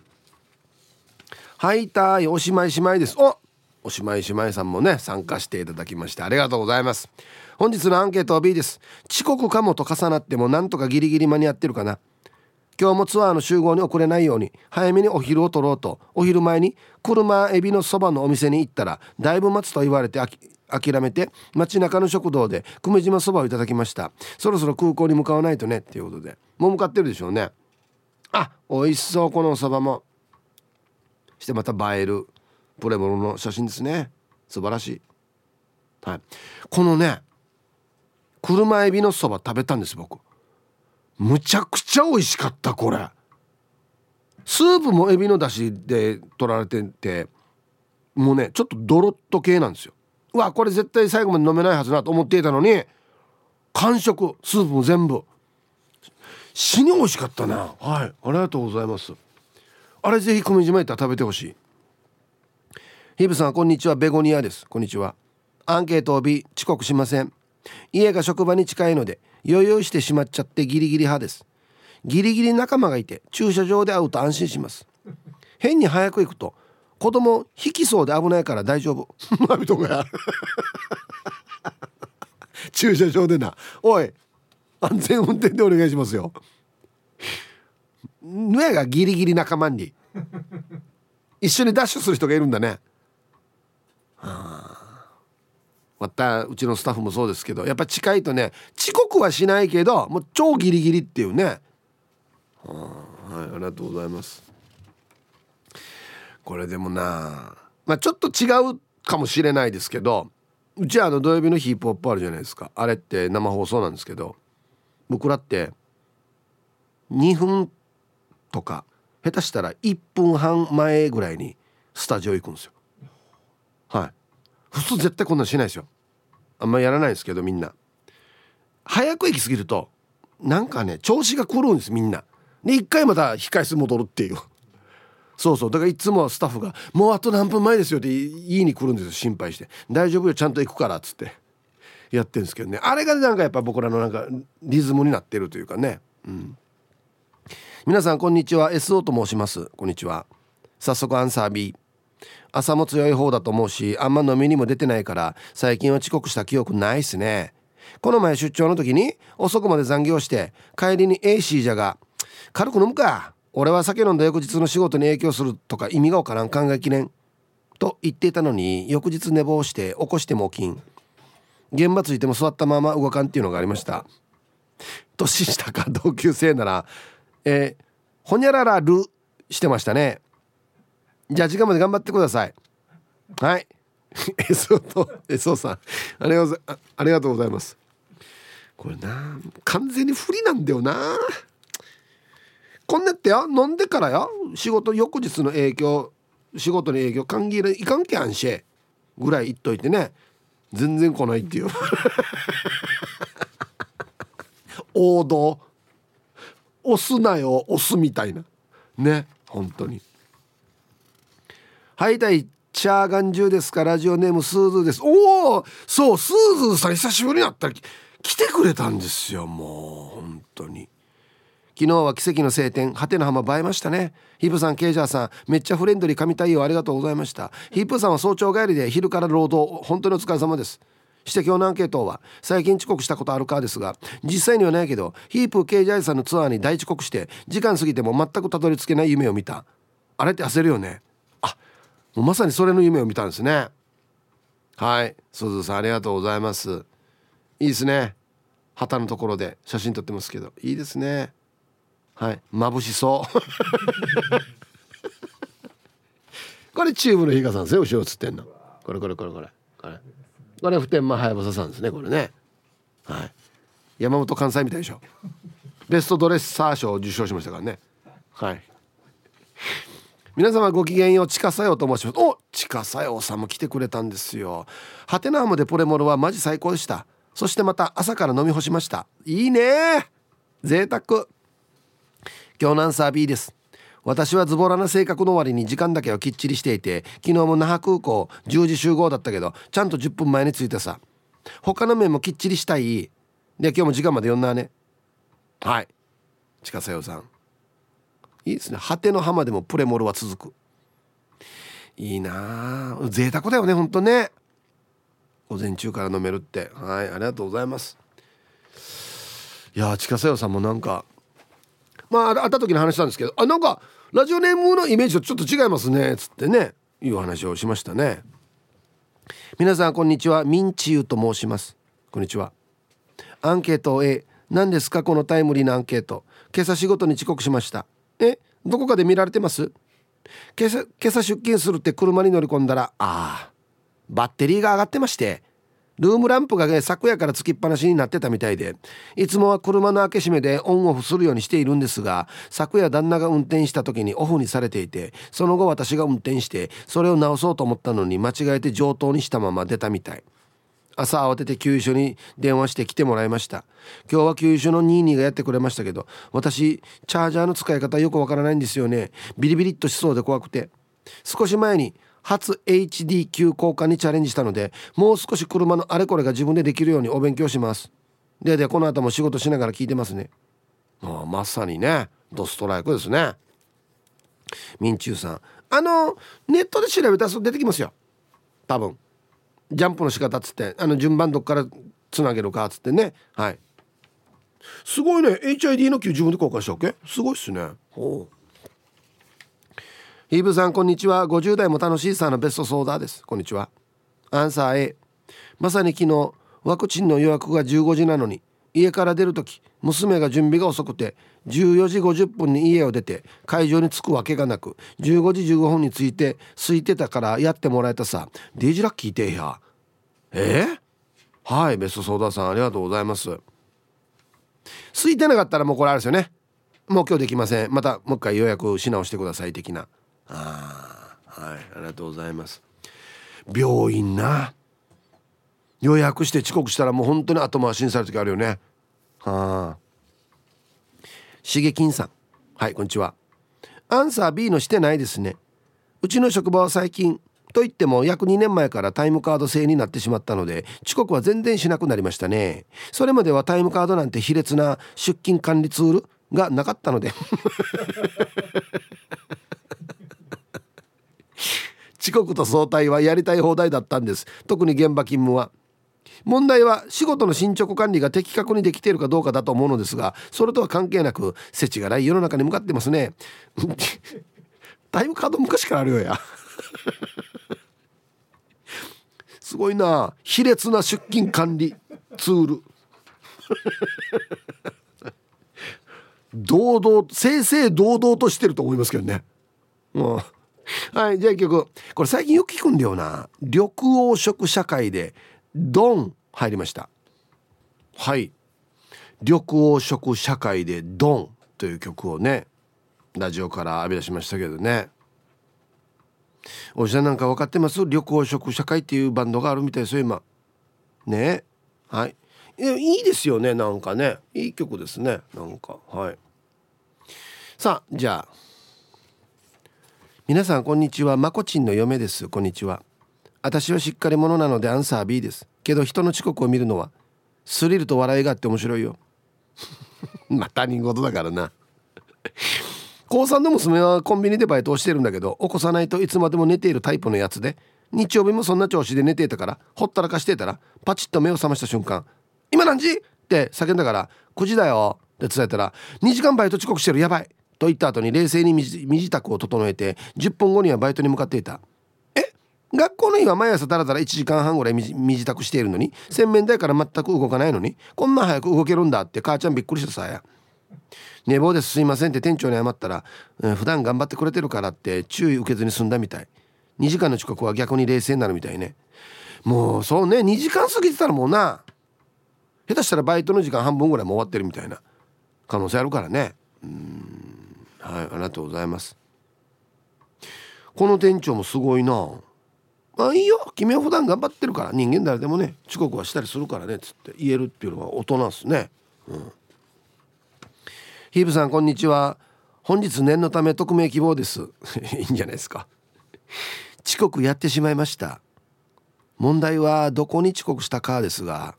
[1.58, 3.16] はいたいおしまいしまいです。
[3.18, 3.38] お
[3.84, 7.10] おしまいしまいさんもね参加していただきましてありがとうございます。
[7.58, 8.80] 本日のアンケートは B です。
[9.10, 12.00] 遅刻かもと重なってもなんとかギリギリ間に合ってるかな。
[12.80, 20.22] 今日もツアーの集合に遅れないように早めにお昼を取ろうとお昼前に車エビのそばのお店に行ったらだいぶ待つと言われて
[20.70, 24.12] 諦めて街中の食堂で久米島そばをいただきました。
[24.38, 26.38] そろそろ空港に向かわないとねっていうことで。
[26.58, 27.50] もう向かってるでしょうね。
[28.32, 30.04] あ美味しそうこのおそばも。
[31.40, 32.28] してまた映える
[32.80, 34.12] プレモルの写真ですね。
[34.48, 35.02] 素晴らしい、
[36.04, 36.22] はい、
[36.70, 37.22] このね
[38.42, 40.20] 車エビのそば食べたんです僕。
[41.18, 43.10] むちゃくちゃ美味しかったこれ。
[44.46, 47.28] スープもエビの出汁で取られてて
[48.16, 49.94] もうねちょっとドロッと系なんですよ。
[50.34, 52.84] うわこれ絶対最後まで飲めないはずなと思っていたのに
[53.74, 55.24] 完食スープも全部。
[56.54, 57.74] 死に美味しかったな。
[57.80, 58.14] はい。
[58.24, 59.14] ありがとうございます。
[60.02, 61.56] あれぜひ米島行ったら食べてほしい。
[63.18, 63.96] ヒブさんこんにちは。
[63.96, 64.66] ベゴニアです。
[64.68, 65.16] こんにちは。
[65.66, 67.32] アンケートを B 遅刻しません。
[67.94, 71.46] 家が職場に近いので余裕してしまっちゃってギリギリ派です。
[72.06, 74.88] ギリギリ仲間がいて駐車場で会うと安心します。
[75.58, 76.54] 変に早く行くと
[77.00, 79.08] 子供引きそうで危ないから大丈夫。
[82.72, 83.56] 駐車場でな。
[83.82, 84.12] おい
[84.82, 86.34] 安全運転でお願いしますよ。
[88.22, 89.94] ぬやがギリギリ仲間に。
[91.42, 92.80] 一緒にダッシュする人がいるんだね。
[96.00, 101.44] またうちのスタッフもそうですけどやっぱ近いとね遅刻はしないけどもう超ギリギリっていうね。
[101.44, 101.60] はい
[103.32, 104.49] ありがとうございます。
[106.50, 107.56] これでもな。
[107.86, 110.32] まあちょっと違うかもしれないですけど
[110.78, 112.72] うちはあの土曜日のヒープホップあるじゃないですか。
[112.74, 114.36] あれって生放送なんですけど
[115.10, 115.70] 僕らって
[117.12, 117.70] 2分
[118.52, 118.84] とか
[119.24, 121.56] 下手したら1分半前ぐらいに
[121.94, 122.72] スタジオ行くんですよ。
[123.90, 124.12] はい。
[124.72, 125.86] 普通絶対こんなんしないですよ。
[126.58, 127.76] あんまやらないですけどみんな。
[128.86, 129.90] 早く行き過ぎると
[130.42, 132.24] なんかね調子が狂うんですみんな。
[132.64, 134.38] で一回また控室戻るっていう。
[135.40, 135.72] そうそう。
[135.72, 141.32] だからいつもスタッフが「もうあと何分前ですよ」って言いに来るんですよ心配して「大丈夫よちゃんと行くから」っつって。
[142.12, 142.80] やってるんですけどね。
[142.82, 144.28] あれがなんかやっぱ僕らのなんか
[144.64, 146.00] リズムになってるというかね。
[146.28, 146.58] うん。
[147.86, 148.72] 皆さんこんにちは。
[148.72, 149.70] SO と申します。
[149.78, 150.26] こんにちは。
[150.80, 151.76] 早速アンサー B
[152.52, 157.54] 朝も強い方だと思うしあんま飲みにも出てないから最近は遅刻した記憶ないっすね。
[158.02, 161.98] この前出張の時に遅くまで残業して帰りに AC じゃが
[162.54, 163.34] 軽く飲むか。
[163.54, 166.50] 俺は酒飲んだ翌日の仕事に影響するとか意味がわからん。
[166.50, 167.12] 考えきれん。
[167.80, 170.82] と言っていたのに翌日寝坊して起こしても起きん。
[171.72, 174.06] 現場ついても座ったまま動かんっていうのがありました。
[175.18, 176.86] 年下か同級生なら
[177.46, 177.84] えー、
[178.24, 179.06] ほにゃららる
[179.50, 180.22] してましたね。
[181.32, 182.54] じゃあ時間まで頑張ってください。
[183.40, 183.68] はい。
[184.50, 185.80] えそうとえそうさん。
[186.20, 186.62] ありがとう
[186.98, 187.78] ありがとうございます。
[188.76, 191.18] これな完全に不利なんだよな。
[192.90, 196.12] こんなってよ飲んでからよ仕事翌日の影響
[196.58, 198.64] 仕事に影響関係いかんけあんし。
[199.16, 200.12] ぐらい言っといてね。
[200.74, 201.68] 全然来ないっていう。
[204.96, 205.60] 王道。
[206.84, 207.64] 押すなよ。
[207.68, 208.44] 押すみたいな。
[208.98, 209.28] ね。
[209.48, 210.02] 本当に。
[211.96, 213.84] はいたいちゃーがんじゅうですか？
[213.84, 215.02] ラジオネームスーズーです。
[215.04, 217.74] おおそうスーズーさん久しぶりに会ったら
[218.24, 219.46] 来てくれたんですよ。
[219.46, 220.90] もう本当に。
[221.80, 222.94] 昨日は奇跡の晴天。
[222.94, 224.12] はての浜映えましたね。
[224.38, 227.54] ヒープさんケイジャーさんめっちゃフレンドリー神対応ありがとうございました。
[227.72, 230.82] ヒープさんは早朝帰りで昼から労働本当にお疲れ様です。
[231.24, 239.64] して今日のアンケートは最近遅刻したことあるかですが実際にはないけどヒープケイジャーさんのツアーに大遅刻して時間過ぎても全くたどり着けない夢を見た。
[240.18, 241.02] あれって焦るよね。
[241.42, 241.56] あ
[242.14, 243.70] もうまさにそれの夢を見たんですね。
[244.76, 245.16] はい。
[245.32, 246.84] すずさんありがとうございます。
[247.62, 248.16] いいですね。
[248.76, 250.52] 旗のところで写真撮ってますけど。
[250.62, 251.39] いいですね。
[252.20, 252.40] はい。
[252.54, 253.30] 眩しそう。
[256.76, 258.44] これチューブの日傘さんですよ後ろ映ってんの。
[258.84, 259.48] これこれこれこれ。
[259.78, 259.98] これ
[260.62, 262.34] これ普天間はやぶささんですねこれね。
[263.06, 263.32] はい。
[264.00, 265.00] 山本関西みたいでしょ。
[265.88, 267.80] ベストドレッサー賞を受賞しましたからね。
[268.34, 268.62] はい。
[270.36, 272.20] 皆様ごきげんようちかさよと申します。
[272.20, 274.66] おちかさよさんも来てくれたんですよ。
[275.08, 277.06] ハテナームでポレモロはマジ最高でした。
[277.34, 279.08] そしてまた朝から飲み干しました。
[279.26, 280.10] いいね
[280.66, 281.28] 贅沢。
[282.62, 283.56] 今日のアンサー B です。
[284.04, 291.00] 私はズボラな性格の割に時間だけはきっちりしていて昨日も那覇空港10時集合だったけどちゃんと10分前に着いてさ。
[291.62, 293.10] 他の面もきっちりしたい。
[293.60, 294.72] で今日も時間まで読んだね。
[295.62, 295.88] はい。
[296.62, 297.24] 近さよさん。
[298.44, 298.80] いいですね。
[298.82, 300.54] 果ての浜でもプレモルは続く。
[301.96, 303.10] いいなあ。
[303.10, 304.32] 贅沢だよねほんとね。
[305.48, 306.72] 午前中から飲めるって。
[306.74, 307.98] はいありがとうございます。
[309.76, 311.06] いや近さよさんもなんか
[312.10, 313.82] まあ会った時に話したんですけどあなんか
[314.12, 318.24] ラジオネームのイメージとちょっと違いますねつってねいう話をしましたね。
[319.58, 320.44] 皆さんこんにちは。
[320.44, 321.78] ミンチユと申します。
[322.12, 322.52] こんにちは。
[323.42, 325.04] アンケート A 何ですか？
[325.04, 326.26] このタイムリーなアンケート。
[326.54, 327.86] 今朝仕事に遅刻しました。
[328.20, 328.40] え？
[328.66, 329.72] どこかで見られてます？
[330.58, 333.52] 今朝今朝出勤するって車に乗り込んだらああ
[334.10, 335.44] バッテリーが上がってまして。
[336.00, 338.76] ルームランプがね昨夜からつきっぱなしになってたみたいで
[339.18, 350.24] いつもは車の開け閉めでオンオフするようにしているんですが昨夜旦那が運転した時にオフにされていてその後私が運転してそれを直そうと思ったのに間違えて上等にしたまま出たみたい。
[350.96, 353.64] 朝慌てて給油所に電話して来てもらいました。
[354.12, 359.12] 今日は給油所の22がやってくれましたけど私チャージャーの使い方よくわからないんですよね。
[359.38, 360.70] ビリビリっとしそうで怖くて。
[361.24, 367.92] 少し前に初 HD 級交換にチャレンジしたのでもう少し車のあれこれが自分でできるようにお勉強します。
[368.42, 370.30] ででこの後も仕事しながら聞いてますね。
[371.02, 372.10] あまさにね。
[372.32, 373.34] ドストライクですね。
[374.80, 375.42] ミンチューさん。
[375.70, 376.16] あの
[376.48, 377.94] ネットで調べたら出てきますよ。
[378.68, 378.98] 多分。
[379.72, 381.66] ジャンプの仕方っつってあの順番どっから
[382.12, 383.14] つなげるかっつってね。
[383.34, 383.60] はい。
[384.84, 385.30] すごいね。
[385.44, 386.96] HID の Q 自分で公開したわけ？
[387.06, 387.70] すごいっすね。
[387.92, 388.39] ほう。
[390.30, 391.26] ヒーブさんこんにちは。
[391.26, 393.26] 50代も楽しいさのベストソーダです。
[393.26, 393.68] こんにちは。
[394.30, 394.96] アンサー A
[395.58, 398.44] まさに昨日ワクチンの予約が15時なのに
[398.76, 401.16] 家から出る時娘が準備が遅くて
[401.48, 408.30] 14時50分に家を出て会場に着くわけがなく15時15分に着いて空いてたからやってもらえたさ。
[408.54, 409.60] デイジラッキーてや。
[410.32, 410.68] え？
[411.44, 413.40] ー、はいベストソーダさんありがとうございます。
[414.94, 416.30] 空いてなかったらもうこれあれですよね。
[416.88, 417.74] もう今日できません。
[417.74, 419.88] またもう一回予約し直してください的な。
[420.30, 422.62] あはいありがとうございます。
[423.54, 424.54] 病院な。
[425.82, 428.60] 予約して遅刻したらもう本当に後回しにされる時あるよね。
[429.20, 429.78] はあ
[431.42, 432.10] しげきんさん。
[432.56, 433.14] はいこんにちは。
[433.88, 435.36] アンサー B のしてないですね。
[436.02, 437.20] うちの職場は最近
[437.54, 442.66] と言っても約2年前からタイムカード制になってしまったので遅刻は全然しなくなりましたね。
[442.92, 447.12] それまではタイムカードなんて卑劣な出勤管理ツールがなかったので。
[452.00, 454.26] 遅刻と早退はやりたい放題だったんです。
[454.48, 455.52] 特に現場勤務は。
[456.26, 463.14] 問題は仕事の進捗管理が的確にできているかどうかだと思うのですがそれとは関係なく世知がない世の中に向かってますね。
[464.92, 466.20] タイムカード昔からあるよや。
[469.40, 470.14] すごいな。
[470.24, 471.76] 卑劣な出勤管理
[472.18, 472.64] ツール。
[476.34, 479.24] 堂々正々堂々としてると思いますけどね。
[479.94, 480.22] うん。
[480.94, 481.68] はいじゃあ一曲。
[481.96, 483.30] これ最近よく聞くんだよな。
[483.42, 485.14] 緑黄色社会で
[485.56, 486.90] ドン入りました。
[487.96, 488.32] はい。
[489.22, 492.48] 緑黄色社会でドンという曲をね
[493.18, 494.90] ラジオから浴び出しましたけどね。
[496.76, 497.80] おじさんなんか分かってます？
[497.82, 500.22] 緑黄色社会っていうバンドがあるみたいですよ今。
[501.06, 501.44] ね。
[501.88, 502.16] はい。
[502.58, 504.18] いいですよねなんかね。
[504.34, 505.78] いい曲ですねなんか。
[505.90, 506.18] はい。
[507.58, 508.49] さあじゃあ。
[510.30, 511.18] 皆さんこんにちは。
[511.18, 512.30] まこちんの嫁です。
[512.30, 512.84] こんにちは。
[513.42, 515.48] 私はしっかり者なのでアンサー B です。
[515.64, 516.92] けど人の遅刻を見るのは
[517.46, 518.96] スリルと笑いがあって面白いよ。
[520.30, 521.52] まあ他人事だからな。
[523.08, 527.58] 高3の娘はコンビニでバイトをしてるんだけど起こさないといつまでも寝ているタイプのやつで
[527.92, 532.06] 日曜日もそんな調子で寝ていたからほったらかしてたらパチッと目を覚ました瞬間
[532.54, 535.74] 「今何時?」って叫んだから「9時だよ」って伝えたら
[536.04, 537.00] 「2時間バイト遅刻してる。
[537.00, 541.60] やばい」と言った後に冷静に身支度を整えて10分後にはバイトに向かっていた。
[542.16, 542.34] え？
[542.74, 550.24] 学校の日は毎朝だらだら1時間半ぐらい身支度しているのに洗面台から全く動かないのにこんな早く動けるんだって母ちゃんびっくりしたさや。
[551.28, 553.04] 寝坊ですすいませんって店長に謝ったら、
[553.42, 556.28] うん、普段頑張ってくれてるからって注意受けずに済んだみたい。
[556.80, 558.76] 2時間の遅刻は逆に冷静になるみたいね。
[559.44, 561.62] もうそうね2時間過ぎてたらもうな。
[562.68, 564.82] 下手したらバイトの時間半分ぐらいも終わってるみたいな
[565.48, 566.36] 可能性あるからね。
[566.64, 567.09] うん
[567.90, 568.96] はいありがとうございます。
[570.76, 572.10] この店長もすごいな。
[572.96, 573.52] まあいいよ。
[573.56, 574.72] 君は普段頑張ってるから。
[574.72, 578.70] 人間誰でもね遅刻はしたりするからねっつって言えるっていうのは大人っすね。
[579.08, 579.32] うん。
[581.12, 582.18] ヒーブさんこんにちは。
[582.62, 584.42] 本日念のため匿名希望です。
[584.94, 585.68] いいんじゃないですか。
[586.86, 588.22] 遅刻やってしまいました。
[589.18, 591.56] 問題はどこに遅刻したかですが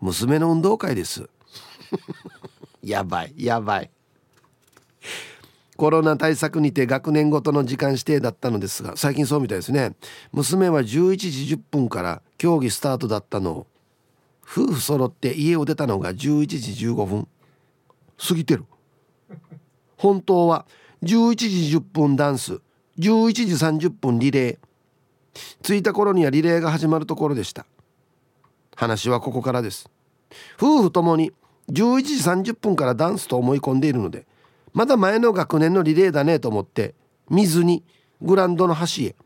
[0.00, 1.30] 娘の運動会です。
[2.82, 3.90] やばいやばい。
[5.76, 9.94] コロナ対策にて学年ごとの時間指定だったのですが最近そうみたいですね。
[10.32, 13.66] 娘は11時10分から競技スタートだったのを
[14.44, 17.28] 夫婦揃って家を出たのが11時15分。
[18.18, 18.64] 過ぎてる。
[19.96, 20.66] 本当は
[21.02, 22.60] 11時10分ダンス
[22.98, 24.58] 11時30分リレー。
[25.62, 27.64] 着いた頃にはリレーが始まるところでした。
[28.76, 29.90] 話はここからです。
[30.56, 31.32] 夫婦ともに
[31.70, 32.02] 11
[32.44, 34.26] 時30分からダンスと思い込んでいるので
[34.72, 36.94] まだ前の学年のリレーだねと思って
[37.28, 37.84] 見ずに
[38.20, 39.16] グランドの端へ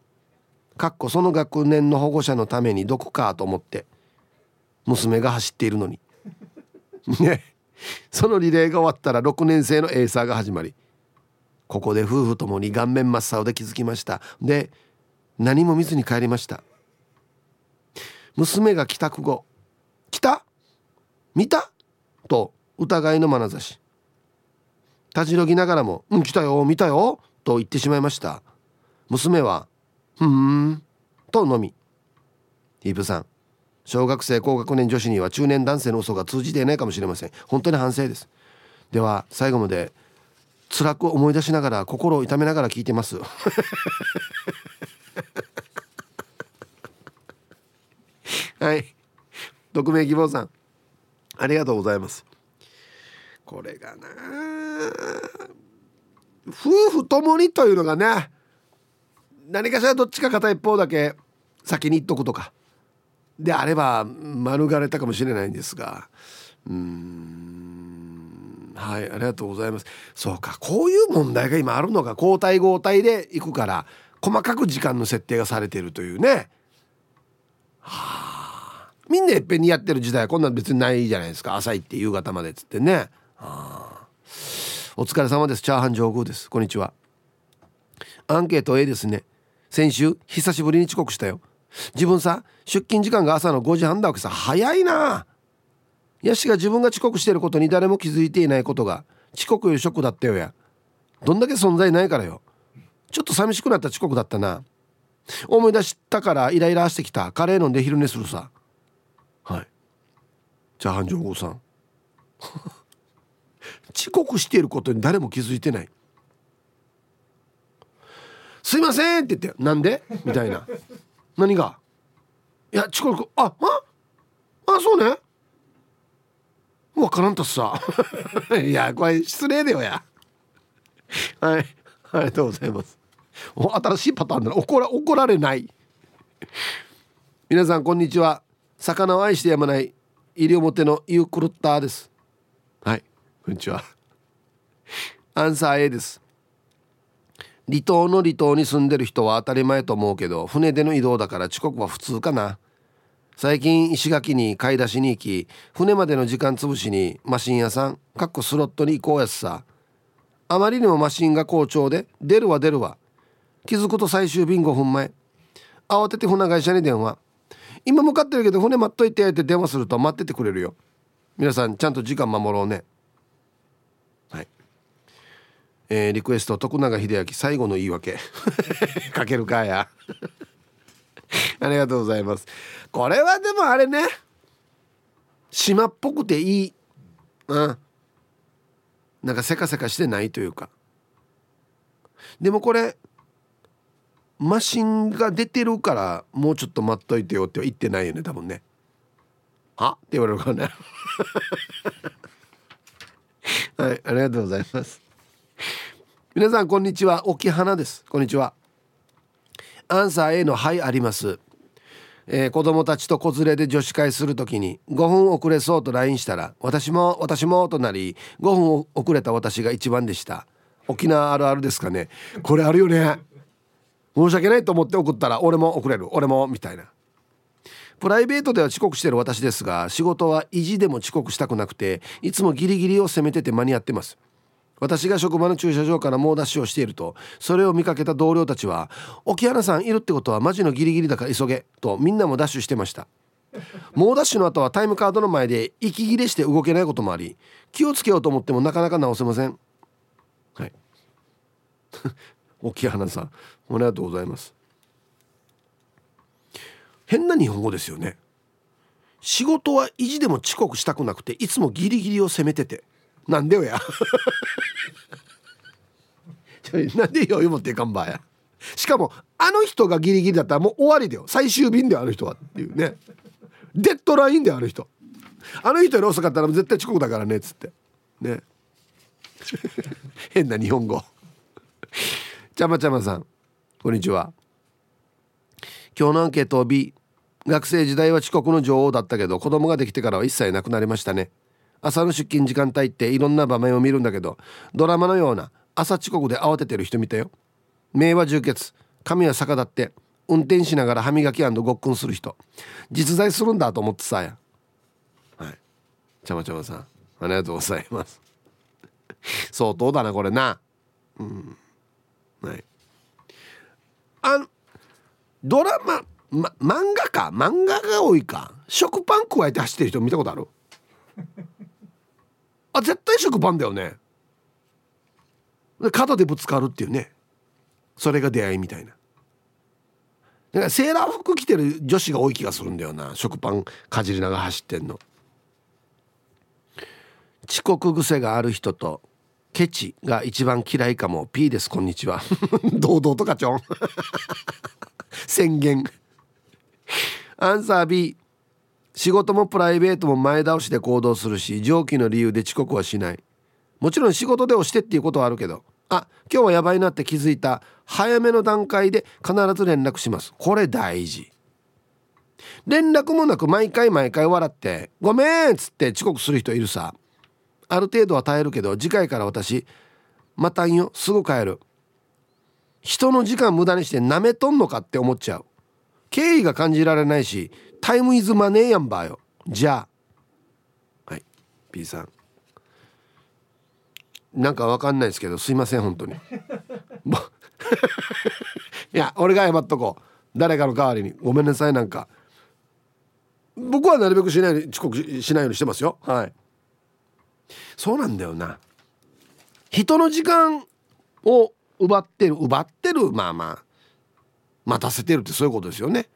[0.77, 3.87] かっこその学年の保護者のためにどこかと思って
[4.85, 5.99] 娘が走っているのに。
[7.21, 7.43] ね。
[8.11, 10.75] そのリレーが終わったら6年生のエーサーが始まり
[11.67, 14.21] ここで夫婦ともに顔面真っ青で気づきました。
[14.41, 14.71] で
[15.39, 16.63] 何も見ずに帰りました。
[18.37, 19.45] 娘が帰宅後
[20.11, 20.45] 「来た？
[21.35, 21.71] 見た?」
[22.29, 23.79] と疑いの眼差し。
[25.17, 28.43] たじろぎながらも「うん来たよ見たよ」と言ってしまいました。
[29.09, 29.67] 娘は
[30.19, 30.83] 「ふーん」
[31.33, 31.73] とのみ
[32.85, 33.27] イブさん
[33.87, 37.31] 小学生高学年女子には中年男性の嘘が通じていないかもしれません。
[37.47, 38.29] 本当に反省です。
[38.93, 39.91] では最後まで
[40.69, 43.19] 辛く思い出しながら心を痛めながら聞いてます。
[48.61, 48.95] はい。
[49.73, 50.51] 匿名希望さん
[51.39, 52.27] ありがとうございます。
[53.47, 54.09] これがな。
[56.49, 58.31] 夫婦ともにというのがね
[59.49, 61.15] 何かしらどっちか片一方だけ
[61.65, 62.53] 先に言っとくとか。
[63.39, 66.09] であれば免れたかもしれないんですが。
[66.69, 68.73] うん。
[68.75, 69.87] はいありがとうございます。
[70.15, 73.87] そうかこういう問題が今あるのが交代交代で行くから
[74.23, 76.49] 細かく時間の設定がされてるというね。
[77.81, 78.93] はあ。
[79.09, 81.55] みんないっぺんにやってる時代はこんなん別にないじゃないですか。
[81.55, 83.09] 朝行って夕方までっつってね。
[83.39, 84.07] あ
[84.97, 85.62] お疲れ様です。
[85.62, 86.49] チャーハン上空です。
[86.49, 86.93] こんにちは。
[88.28, 89.24] アンケート A ですね。
[89.70, 91.41] 先週久しぶりに遅刻したよ。
[91.95, 94.30] 自分さ出勤時間が朝の5時半だわけさ。
[94.30, 95.26] 早いな。
[96.22, 100.55] ヤシが自分が遅刻してることに誰も気づいていないことが遅刻よりショックだったよや。
[101.24, 102.41] どんだけ存在ないからよ。
[103.11, 104.64] ちょっと寂しくなった遅刻だったな。
[105.49, 107.32] 思い出したからイライラしてきた。
[107.32, 108.51] カレー飲んで昼寝するさ。
[109.43, 109.66] はい。
[110.78, 111.61] チャーハン情報さん。
[113.97, 115.89] 遅刻していることに誰も気づいてない。
[118.63, 120.03] すいませんって言ってなんで？
[120.25, 120.67] みたいな。
[121.37, 121.79] 何が？
[122.73, 123.31] いや遅刻。
[123.37, 123.53] ああ
[124.67, 125.17] あそうね。
[126.95, 127.81] わからんとさ。
[128.63, 130.03] いやこれ失礼だよや。
[131.41, 131.67] はい。
[132.13, 132.99] ありがとうございます。
[133.55, 134.57] お新しいパターンだな。
[134.57, 135.73] 怒ら怒られない。
[137.49, 138.43] 皆さんこんにちは。
[138.79, 139.95] 魚を愛してやまない。
[140.35, 142.11] 西表のユークルッターです。
[142.83, 143.05] はい。
[143.47, 143.85] こんにちは。
[145.35, 146.21] アンサー A です。
[147.69, 152.59] 離島の離島に住んでる人は当たり前と思うけど船での移動だから遅刻は普通かな。
[153.37, 159.63] 最近石垣に買い出しに行き船までの時間潰しにマシン屋さんかっこスロットに行こうやつさ。
[160.49, 162.97] あまりにもマシンが好調で出るわ出るわ。
[163.65, 165.13] 気づくと最終便5分前
[165.89, 167.17] 慌てて船会社に電話。
[167.85, 170.75] 今向かってるけど船待っといてって電話すると待っててくれるよ。
[171.39, 172.83] 皆さんちゃんと時間守ろうね。
[175.89, 178.18] えー、リクエスト徳永英明最後の言い訳。
[179.14, 179.89] かけるかや。
[181.61, 182.47] ありがとうございます。
[182.91, 184.07] これはでもあれね。
[185.51, 186.74] 島っぽくていい
[187.49, 187.78] うん
[189.22, 190.68] なんかせかせかしてないというか。
[192.41, 192.97] でもこれ
[194.39, 198.62] マシンが出てるからもうちょっと待っといてよっては言ってないよね多分ね。
[199.76, 199.93] は？
[199.93, 200.68] って言われるからね。
[203.78, 205.06] はいありがとうございます。
[206.35, 207.27] 皆さんこんにちは。
[207.27, 208.05] 沖花です。
[208.09, 208.53] こんにちは。
[209.89, 211.39] アンサー A の「はい」あります。
[212.27, 220.47] えー、子供たちと子連れで女子会する時に5分遅れそうと LINE したら私も私もとなり5分遅れた私が一番でした。
[220.89, 222.09] 沖縄あるあるですかね。
[222.43, 223.19] これあるよね。
[224.17, 226.09] 申し訳ないと思って送ったら俺も遅れる。
[226.15, 226.85] 俺もみたいな。
[227.99, 234.19] プライベートでは遅刻してる私ですが仕事は意地でも遅刻したくなくていつもギリギリを攻めてて間に合ってます。
[234.79, 238.91] 私が職場の駐車場から猛ダッシュをしているとそれを見かけた同僚たちは
[239.24, 243.07] 「沖原さんいるってことはマジのギリギリだから急げ」とみんなもダッシュしてました。
[243.95, 247.39] 猛ダッシュの後はタイムカードの前で息切れして動けないこともあり
[247.72, 249.59] 気をつけようと思ってもなかなか直せません。
[250.55, 250.72] はい。
[252.61, 253.31] 沖原さんあ
[253.70, 254.55] りがとうございます。
[257.07, 258.18] 変な日本語ですよね。
[259.20, 262.85] 仕事は意地でも遅刻したくなくていつもギリギリを攻めてて。
[263.29, 263.79] なんでよや。
[266.95, 268.20] なんで余裕持っていかんばや。
[268.74, 271.24] しかもあの人がギリギリだったらもう終わりだよ。
[271.27, 272.97] 最終便である人はっていうね。
[273.74, 274.89] デッドラインである人。
[275.62, 277.72] あの人より遅かったら絶対遅刻だからねっつって。
[278.20, 278.41] ね。
[280.31, 281.03] 変な日本語。
[282.55, 283.27] ちゃまちゃまさん。
[283.83, 284.33] こんにちは。
[285.99, 286.93] 今日のアンケート B
[287.47, 291.31] 学生時代は遅刻の女王だったけど子供ができてからは一切なくなりましたね。
[291.87, 294.39] 朝の出勤時間帯っていろんな場面を見るんだけど
[294.74, 297.30] ドラマのような朝遅刻で慌ててる人見たよ。
[297.93, 298.74] 目は充血。
[299.05, 299.93] 髪は逆立って
[300.26, 302.37] 運転しながら歯磨きごっくんする人。
[302.91, 304.37] 実在するんだと思ってさや。
[305.37, 305.59] はい。
[306.24, 306.76] ちゃまちゃまさん。
[306.78, 306.87] あ
[307.22, 308.20] りがとうございます。
[309.53, 310.59] 相当だなこれな。
[311.20, 311.57] うん。
[312.43, 312.64] はい。
[314.22, 314.49] あ
[315.45, 317.30] ドラマ、ま、漫画か？
[317.32, 318.55] 漫画が多いか？
[318.66, 320.49] 食パン加えて走ってる人見たことある？
[322.77, 323.95] あ絶対食パンだよね。
[325.81, 327.11] で肩でぶつかるっていうね。
[327.97, 328.91] それが出会いみたいな。
[328.91, 333.14] だからセーラー服着てる女子が多い気がするんだよな。
[333.14, 334.99] 食パンかじりながら走ってんの。
[337.49, 339.01] 遅刻癖がある人と
[339.55, 341.27] ケチが一番嫌いかも。
[341.27, 342.20] P ですこんにちは。
[342.74, 343.61] 堂々とかちょん
[345.27, 345.83] 宣言。
[347.39, 348.16] アンサー B
[348.97, 353.23] 仕事もプライベートも前倒しで行動するし上記の理由で遅刻はしない。
[353.79, 360.33] もちろん仕事で押してっていうことはあるけどあ今日はやばいなって気づいた早めの段階で必ず連絡します。
[360.39, 361.31] これ大事。
[362.67, 366.95] 連絡もなく毎回毎回笑って「ごめん」っつって遅刻する人いるさ。
[367.69, 369.67] ある程度は耐えるけど次回から私
[370.37, 371.61] またんよすぐ帰る。
[372.81, 375.45] 人の時間無駄にしてなめとんのかって思っちゃう。
[376.09, 379.18] 敬意が感じられないしタイムイズマネーやんばよ。
[379.47, 379.87] じゃ
[381.09, 381.12] あ。
[381.12, 381.24] はい。
[381.72, 382.09] P さん。
[384.35, 386.14] なんかわかんないですけどすいません本当に。
[388.93, 390.03] いや俺が謝っとこう。
[390.39, 391.12] 誰かの代わりに。
[391.22, 392.09] ごめんなさいなんか。
[393.57, 395.99] 僕はなるべくしない遅刻しないようにしてますよ。
[396.03, 396.33] はい。
[397.77, 398.59] そうなんだよな。
[399.70, 400.64] 人の時間
[401.24, 403.62] を奪ってる奪ってるまあまあ。
[404.66, 406.09] 待たせてるってそういうことですよね。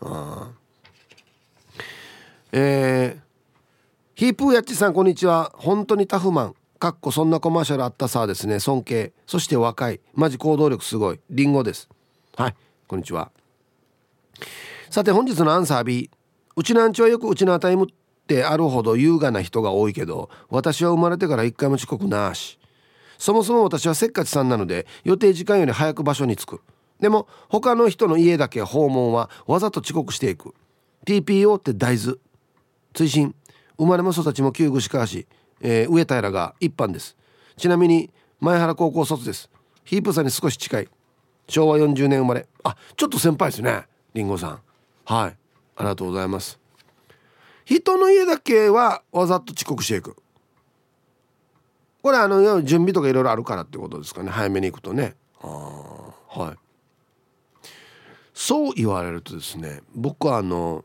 [0.00, 0.52] あ
[2.56, 3.20] えー、
[4.14, 5.50] ヒープーやっちさんこんにちは。
[5.56, 6.54] 本当にタフマン。
[6.78, 8.60] かっこそんなコマーシャルあったさですね。
[8.60, 9.12] 尊敬。
[9.26, 11.18] そして若いマジ行動力すごい。
[11.30, 11.88] リンゴです。
[12.36, 12.54] はい。
[12.86, 13.32] こんにちは。
[14.88, 16.08] さて本日のアンサー B
[16.54, 17.94] うちのアンチはよくうちのアタイムっ
[18.28, 22.60] てあるほど優雅な人が多いけど私は生まれてから一回も遅刻なし。
[23.18, 26.60] そもそも私はせっかちさんなので予定時間より早く場所に着く。
[27.00, 30.54] でも他の人の家だけ訪問はわざと遅刻していく。
[31.04, 32.18] TPO って大豆。
[32.94, 33.34] 追伸。
[33.76, 35.26] 生まれも育ちも旧串川市、
[35.60, 37.16] えー、上平が一般です。
[37.56, 39.50] ちなみに前原高校卒です。
[39.84, 40.88] ヒープさんに少し近い。
[41.48, 42.46] 昭和40年生まれ。
[42.62, 43.86] あちょっと先輩ですね。
[44.14, 44.60] りんごさん。
[45.04, 45.36] はい。
[45.76, 46.58] ありがとうございます。
[47.64, 50.16] 人の家だけはわざと遅刻していく。
[52.02, 54.30] これあの準備とかいろいろあるからってことですかね。
[54.30, 55.16] 早めに行くとね。
[55.42, 55.48] あ
[56.28, 56.56] はい。
[58.34, 60.84] そう言われるとですね僕はあの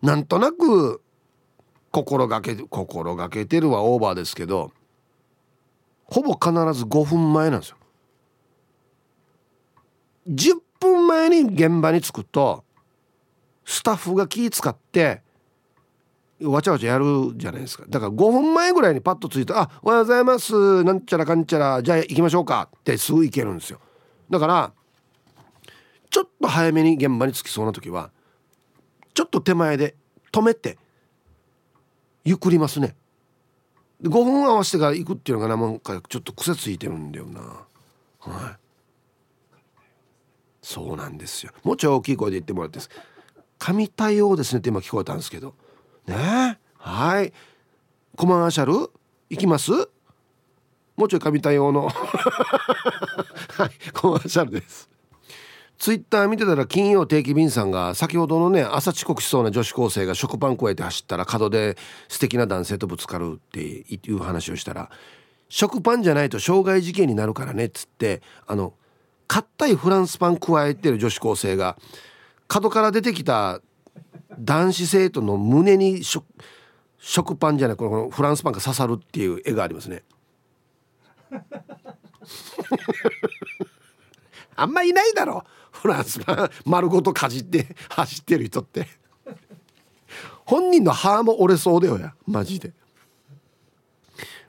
[0.00, 1.02] なんとなく
[1.94, 4.72] 心がけ心がけてるはオーバーですけど
[6.02, 7.76] ほぼ必ず5分前なんですよ。
[10.28, 12.64] 10分前に現場に着くと
[13.64, 15.22] スタッフが気使って
[16.42, 17.84] わちゃわちゃやるじゃないですか。
[17.88, 20.82] だから5分前ぐらいにパッとついて「あおはようございます。
[20.82, 23.78] なんちゃらかんちゃらじゃあ行きましょうか」ってすぐ行けるんですよ。
[24.30, 24.72] だから
[26.10, 28.10] ちょっと早めに現場に着きそうな時は
[29.14, 29.94] ちょっと手前で
[30.32, 30.76] 止めて
[32.24, 32.96] ゆっくりますね。
[34.02, 37.40] 5分合わせてから行くっていうのがなんかちょっと癖ついてるんだよな。
[38.20, 38.56] はい。
[40.62, 41.52] そうなんですよ。
[41.62, 42.80] もうちょい大きい声で言ってもらって
[43.58, 44.58] 神対応ですね。
[44.58, 45.54] って今聞こえたんですけど。
[46.06, 46.58] ね。
[46.78, 47.32] はい。
[48.16, 48.90] コマーシャル？
[49.30, 49.72] いきます？
[50.96, 51.88] もうちょい神対応の。
[51.88, 53.70] はい。
[53.92, 54.88] コマーシャルです。
[55.78, 61.76] ツイッター見てたら金曜定期便さんが先ほどのね朝遅刻しそうな女子高生が食パン加えて走ったら角で
[62.08, 64.90] 素敵な男性とぶつかるっていう話をしたら
[65.48, 68.74] 食パンじゃないと傷害事件になるからねっつってあの
[69.26, 71.76] 硬いフランスパン加えてる女子高生が
[72.46, 73.60] 角から出てきた
[74.38, 76.24] 男子生徒の胸に食
[77.36, 77.76] パンじゃない。
[77.76, 80.02] このフランスパンが刺さるっていう絵がありますね。
[84.56, 85.38] あんまいないだろ。
[85.38, 85.44] う
[85.84, 88.88] フランスパン 丸ごとかじって 走ってる人って。
[90.46, 92.14] 本人の歯も折れそうだよや。
[92.26, 92.72] マジで。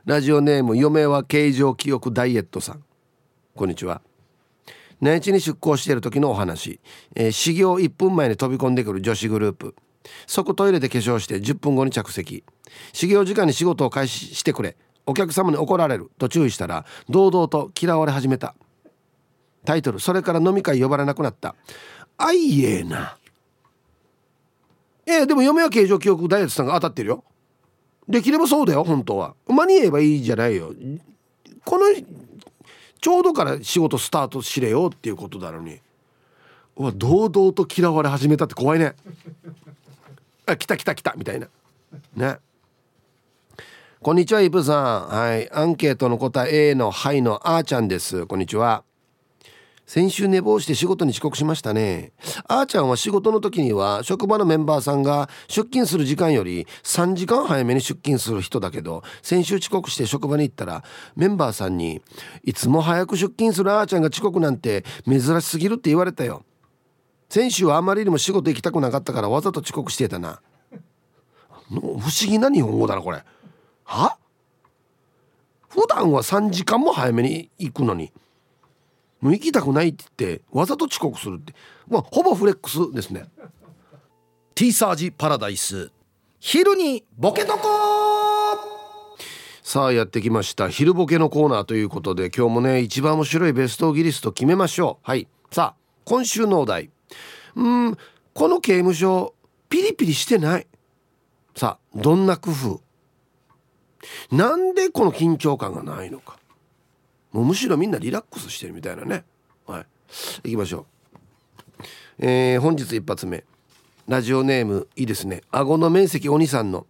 [0.06, 2.84] ラジオネーム嫁は形状記憶ダイエットさん。
[3.54, 4.02] こんにちは。
[5.02, 6.80] 内地に出向している時のお話、
[7.16, 9.76] えー、始業1分前に飛び込んでくる女子グループ。
[10.28, 12.46] 即トイレで化粧して10分後に着席。
[12.94, 14.78] 始業時間に仕事を開始してくれ。
[15.06, 18.56] お客様に怒られると注意したら堂々と嫌われ始めた。
[19.66, 21.56] タイトルそれから飲み会呼ばれなくなった。
[22.18, 23.18] あいえな。
[25.06, 27.24] えー、でも嫁は形状記憶ダイエットさんが当たってるよ。
[28.08, 29.36] できればそうだよ本当は。
[29.48, 30.74] 間に言えばいいじゃないよ。
[31.64, 31.86] この
[33.02, 35.80] ちょうどから仕事スタートしれよっていうことだのに。
[36.78, 38.96] うわ堂々と嫌われ始めたって怖いね。
[40.46, 41.48] あ来た来た来たみたいな。
[42.16, 42.38] ね。
[44.02, 45.08] こんにちはイブさん。
[45.08, 45.52] はい。
[45.52, 48.28] アンケートの答え A の「はい」のあーちゃんです。
[48.28, 48.84] こんにちは。
[49.86, 52.12] 先週寝坊して仕事に遅刻しましたね。
[52.48, 60.84] あーちゃんは仕事の時には職場のメンバーさんが出勤する時間より3時間早めに出勤する人だけど先週遅刻して職場に行ったら
[61.16, 62.02] メンバーさんに
[62.44, 66.44] 「いつも早く出勤するあーちゃんが遅刻なんて珍しすぎる」って言われたよ。
[67.30, 70.42] 先週はあまりにも仕事行きたくなかったからわざと遅刻してたな。
[71.70, 73.24] 不思議な日本語だなこれ。
[73.84, 74.18] は？
[75.68, 78.12] 普段は3時間も早めに行くのに。
[79.26, 81.56] もう行きたくないって言ってわざと遅刻するって。
[81.88, 83.26] まあほぼフレックスですね。
[84.54, 85.92] T サージパラダイス。
[86.40, 87.60] 昼にボケとこ
[89.64, 90.70] さあやってきました。
[90.70, 95.10] 昼ボケのコーナーということで今日もね一番面白いベストギリスト決めましょう。
[95.10, 95.28] はい。
[95.50, 96.92] さあ今週のお題。
[97.56, 97.98] うん
[98.36, 99.34] この刑務所
[99.70, 100.68] ピリピリしてない。
[101.56, 102.80] さあどんな工夫？
[104.32, 106.38] なんでこの緊張感がないのか？
[107.36, 109.26] もうむしろみんなリラックスしてるみたいなね。
[109.68, 109.86] はい。
[110.46, 110.86] 行きましょ
[112.20, 112.26] う。
[112.26, 113.44] えー、本日一発目。
[114.08, 115.42] ラジオネームいいですね。
[115.52, 116.88] 顎の面積お兄さんの。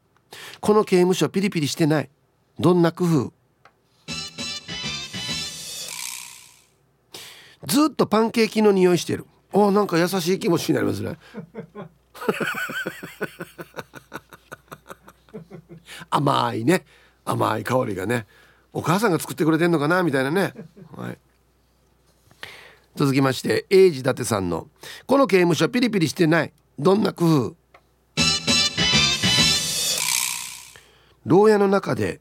[0.60, 2.12] この刑務所ピリピリしてない。
[2.60, 3.34] どんな工夫。
[7.66, 9.26] ずっとパンケーキの匂いしてる。
[9.52, 11.18] おなんか優しい気持ちになりますね。
[16.12, 16.86] 甘いね。
[17.26, 18.28] 甘い香りがね。
[18.76, 20.54] お母さんが作ってくれてんのかなみたいなね、
[20.98, 21.18] はい、
[22.98, 24.68] 続きまして英治伊達さんの
[25.08, 26.52] 「この刑務所ピリピリしてない。
[26.78, 27.56] どんな工夫?」
[31.26, 32.20] 牢屋の中で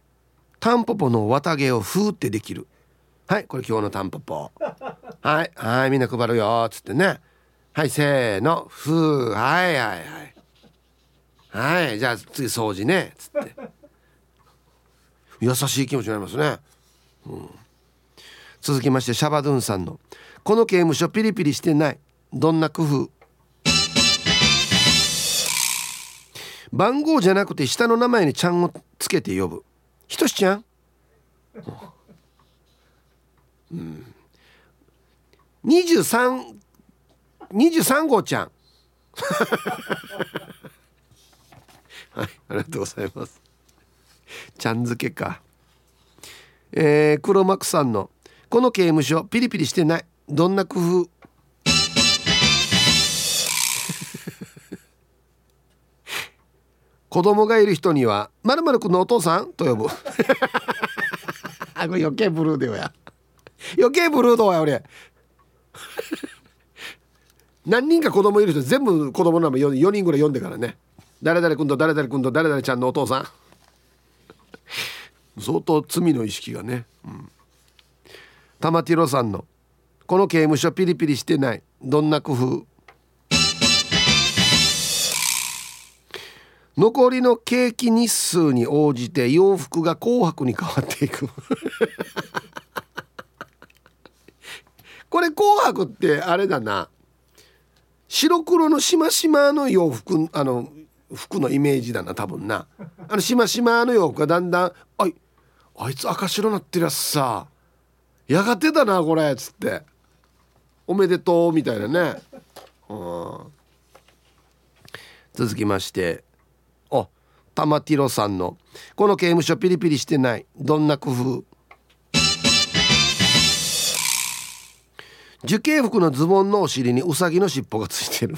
[0.61, 2.69] タンポポの綿毛をふーってできる。
[3.27, 4.53] はいこれ今日のタンポポ。
[5.23, 7.21] はいはいみんな配るよっつってね。
[7.73, 8.69] はいせーの。
[8.71, 10.35] ふーはいはいはい。
[11.49, 13.74] はいじゃあ次掃除ねっつって。
[15.41, 16.59] 優しい気持ちになりますね、
[17.27, 17.51] うん、
[18.61, 20.01] 続きましてシャバドゥンさんの
[20.43, 21.99] 「この刑務所ピリピリしてない。
[22.33, 23.11] どんな工夫」
[26.73, 29.65] 番号じゃなくて下の名前にちゃんをつけて呼ぶ。
[30.09, 30.65] ひとしちゃん、
[33.73, 34.15] うん、
[35.65, 36.57] 23
[37.53, 38.51] 23号ちゃん。
[42.11, 43.44] はいありがとうございます。
[44.59, 45.41] ちゃん付けか。
[46.73, 48.11] えー、黒幕さんの
[48.51, 50.05] 「この刑務所ピリピリしてない。
[50.29, 51.09] どんな工夫?
[57.09, 59.87] 」子供がいる人には「まるまるくんのお父さん?」と呼ぶ。
[61.75, 62.93] あこれ余計ブルーでよや。
[63.79, 64.83] 余計ブルーだわ俺。
[67.67, 70.77] 何人か子供いる人全部子供の名前 4, 4人ぐらい読んでからね。
[71.23, 73.27] 誰々君と誰々君と誰々ちゃんのお父さん
[75.39, 77.31] 相当罪の意識がね、うん、
[78.61, 79.45] 玉ティロさんの
[80.07, 81.63] 「この刑務所ピリピリしてない。
[81.83, 82.67] どんな工夫」
[86.77, 91.29] 残りのケーキ日数に応じて洋服が紅白に変わっていく。
[95.09, 96.89] これ紅白ってあれだな。
[98.09, 100.69] 白黒のしましまの洋服あの
[101.15, 102.67] 服のイメージだな多分な。
[103.09, 105.15] あのしましまの洋服がだんだん「あい
[105.77, 107.47] あいつ赤白なってるやつさ
[108.27, 109.83] やがてだなこれ」っつって
[110.87, 112.23] 「おめでとう」みたいなね、
[112.89, 113.53] うん、
[115.35, 116.25] 続きまして。
[116.91, 117.09] お
[117.55, 118.59] 玉ティロさんの
[118.95, 121.45] 「この刑務所ピリピリしてないどんな工夫」
[125.45, 128.35] 受刑服のズボンのお尻にウサギの尻尾がついてる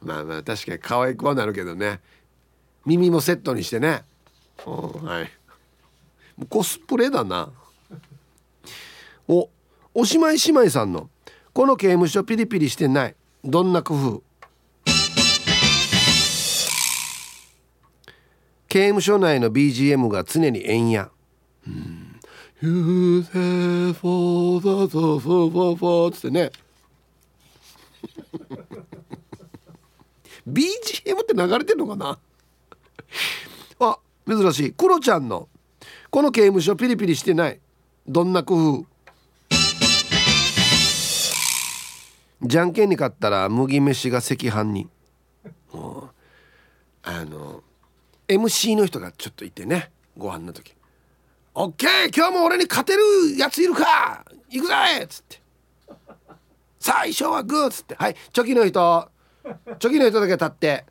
[0.00, 2.00] まあまあ確かに可愛くはなるけどね。
[2.86, 4.04] 耳もセットにしてね。
[4.66, 5.30] うんはい。
[6.48, 7.50] コスプレだな。
[9.26, 9.50] お
[9.94, 11.10] おしまい姉妹さんの
[11.52, 13.16] 「この刑務所ピリピリしてない。
[13.44, 14.22] どんな工夫」
[18.68, 21.10] 刑務所内の BGM が常に円や。
[21.66, 22.20] うん
[22.60, 26.52] 「You say for the for for for」つってね。
[30.52, 32.18] BGM って流れてんのかな？
[33.80, 34.72] あ珍しい。
[34.72, 35.48] クロちゃんの
[36.10, 37.60] 「この刑務所ピリピリしてない。
[38.06, 38.86] どんな工夫」
[42.42, 44.88] じゃんけんに勝ったら麦飯が赤飯に。
[47.02, 47.62] あの
[48.26, 49.90] MC の人がちょっといてね。
[50.16, 50.74] ご飯の時
[51.54, 52.14] 「オッケー！
[52.16, 54.24] 今日も俺に勝てるやついるか！
[54.50, 54.74] 行くぜ!」
[55.04, 55.40] っつって
[56.80, 58.16] 「最初はグー」っつって「はい。
[58.32, 59.10] チョキの人。
[59.78, 60.84] チョキの人だけ立って。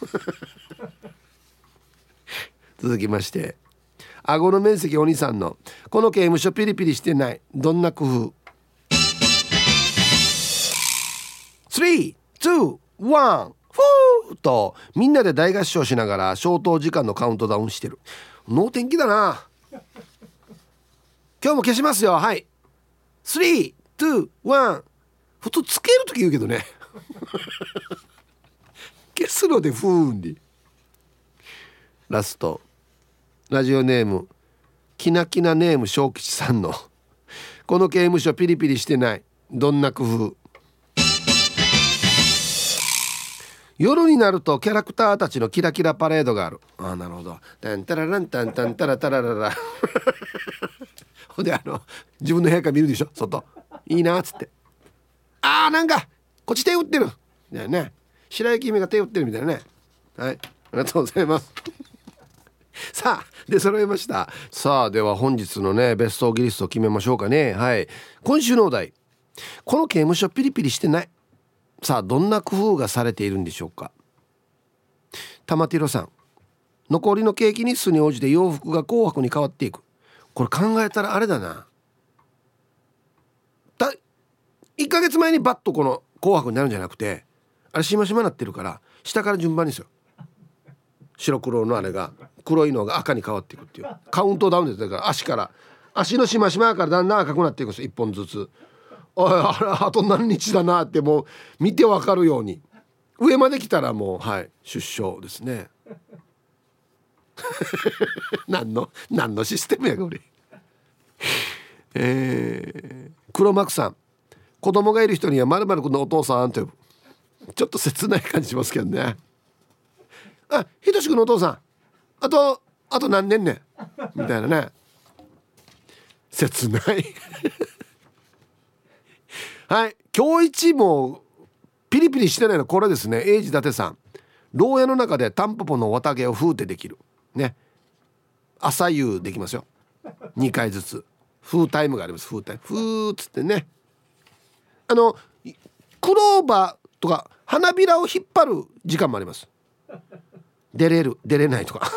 [2.78, 3.56] 続きまして。
[4.22, 5.56] 顎の面積お兄さんの。
[5.90, 7.40] この刑務所ピリピリしてない。
[7.54, 8.34] どんな工夫
[11.70, 17.98] ？321フーとみんなで大合唱しながら消灯時間のカウントダウンしてる。
[18.48, 19.46] 能天気だな。
[21.42, 22.12] 今日も消しますよ。
[22.12, 22.46] はい。
[23.24, 24.82] 321
[25.40, 26.64] 普通つける時言うけどね
[29.16, 30.36] 消すので不運に。
[32.08, 32.60] ラスト。
[33.50, 34.28] ラジオネーム。
[34.96, 36.72] きなきなネーム小吉さんの。
[37.66, 39.22] この刑務所ピリピリしてない。
[39.50, 40.36] どんな工夫。
[43.78, 46.60] 夜になるとキャラクターたちのキラキラパレードがある。
[46.76, 47.38] ああなるほど。
[47.60, 49.52] タンタラランタンタンタラタラララ。
[51.28, 51.80] ほんであの
[52.20, 53.08] 自分の部屋から見るでしょ？
[53.14, 53.42] 外。
[53.86, 54.50] いいなっつって。
[55.40, 56.06] あーなんか
[56.50, 57.06] こっち手打ってる。
[57.52, 57.92] みたいなね。
[58.28, 59.60] 白雪姫が手打ってるみたいなね。
[60.16, 60.32] はい。
[60.32, 60.36] あ
[60.72, 61.52] りがとうございます。
[62.92, 64.28] さあで揃いました。
[64.50, 67.52] さあでは本日のねベストギリストを決めましょうかね。
[67.52, 67.86] はい。
[68.24, 68.92] 今週のお題。
[69.64, 71.08] この刑務所ピリピリしてない。
[71.84, 73.92] さあどんな工夫がされているんでしょうか。
[75.46, 76.08] 玉ティロさん。
[76.90, 79.84] 残りのケーキ日数に応じて洋服が紅白に変わっていく。
[80.34, 81.68] これ考えたらあれだな。
[83.78, 83.92] だ
[84.78, 87.24] 1ヶ月前にバッとこの紅白になるんじゃなくて
[87.72, 89.86] あれしましまなってるから下から順番にですよ。
[91.16, 92.12] 白黒のあれが
[92.44, 93.88] 黒いのが赤に変わっていくっていう。
[94.10, 95.50] カウントダウンですだから足から。
[95.92, 98.48] 足のしましまからだんだん赤くなっていくんです1本ずつ。
[99.16, 101.24] おいあれあと何日だなってもう
[101.58, 102.60] 見てわかるように。
[103.18, 105.68] 上まで来たらもうはい出生ですね。
[108.48, 110.20] 何の何のシステムやこれ。
[111.94, 113.96] えー、黒幕さん。
[114.60, 116.72] 子供がいる人にはまるくんのお父さんと呼
[117.46, 119.16] ぶちょっと切ない感じしますけどね。
[120.50, 121.58] あひとしくんのお父さん。
[122.20, 123.62] あとあと何年ね？
[124.14, 124.68] みたいなね。
[126.30, 126.82] 切ない。
[129.68, 129.96] はい。
[130.16, 131.22] 今日一も
[131.88, 133.22] ピリピリしてないのこれですね。
[133.26, 133.98] 英治伊達さん。
[134.52, 136.98] 牢屋の中でタンポポの綿毛を封ってできる。
[137.34, 137.56] ね。
[138.58, 139.64] 朝夕できますよ。
[140.36, 141.04] 2回ずつ。
[141.40, 142.28] フータイムがあります。
[142.28, 142.62] フータイム。
[142.62, 143.66] フーっつってね。
[144.90, 145.14] あの
[146.00, 149.48] クローバーとか花びらを引っ張る時間もあります。
[150.74, 151.88] 出れる出れないとか。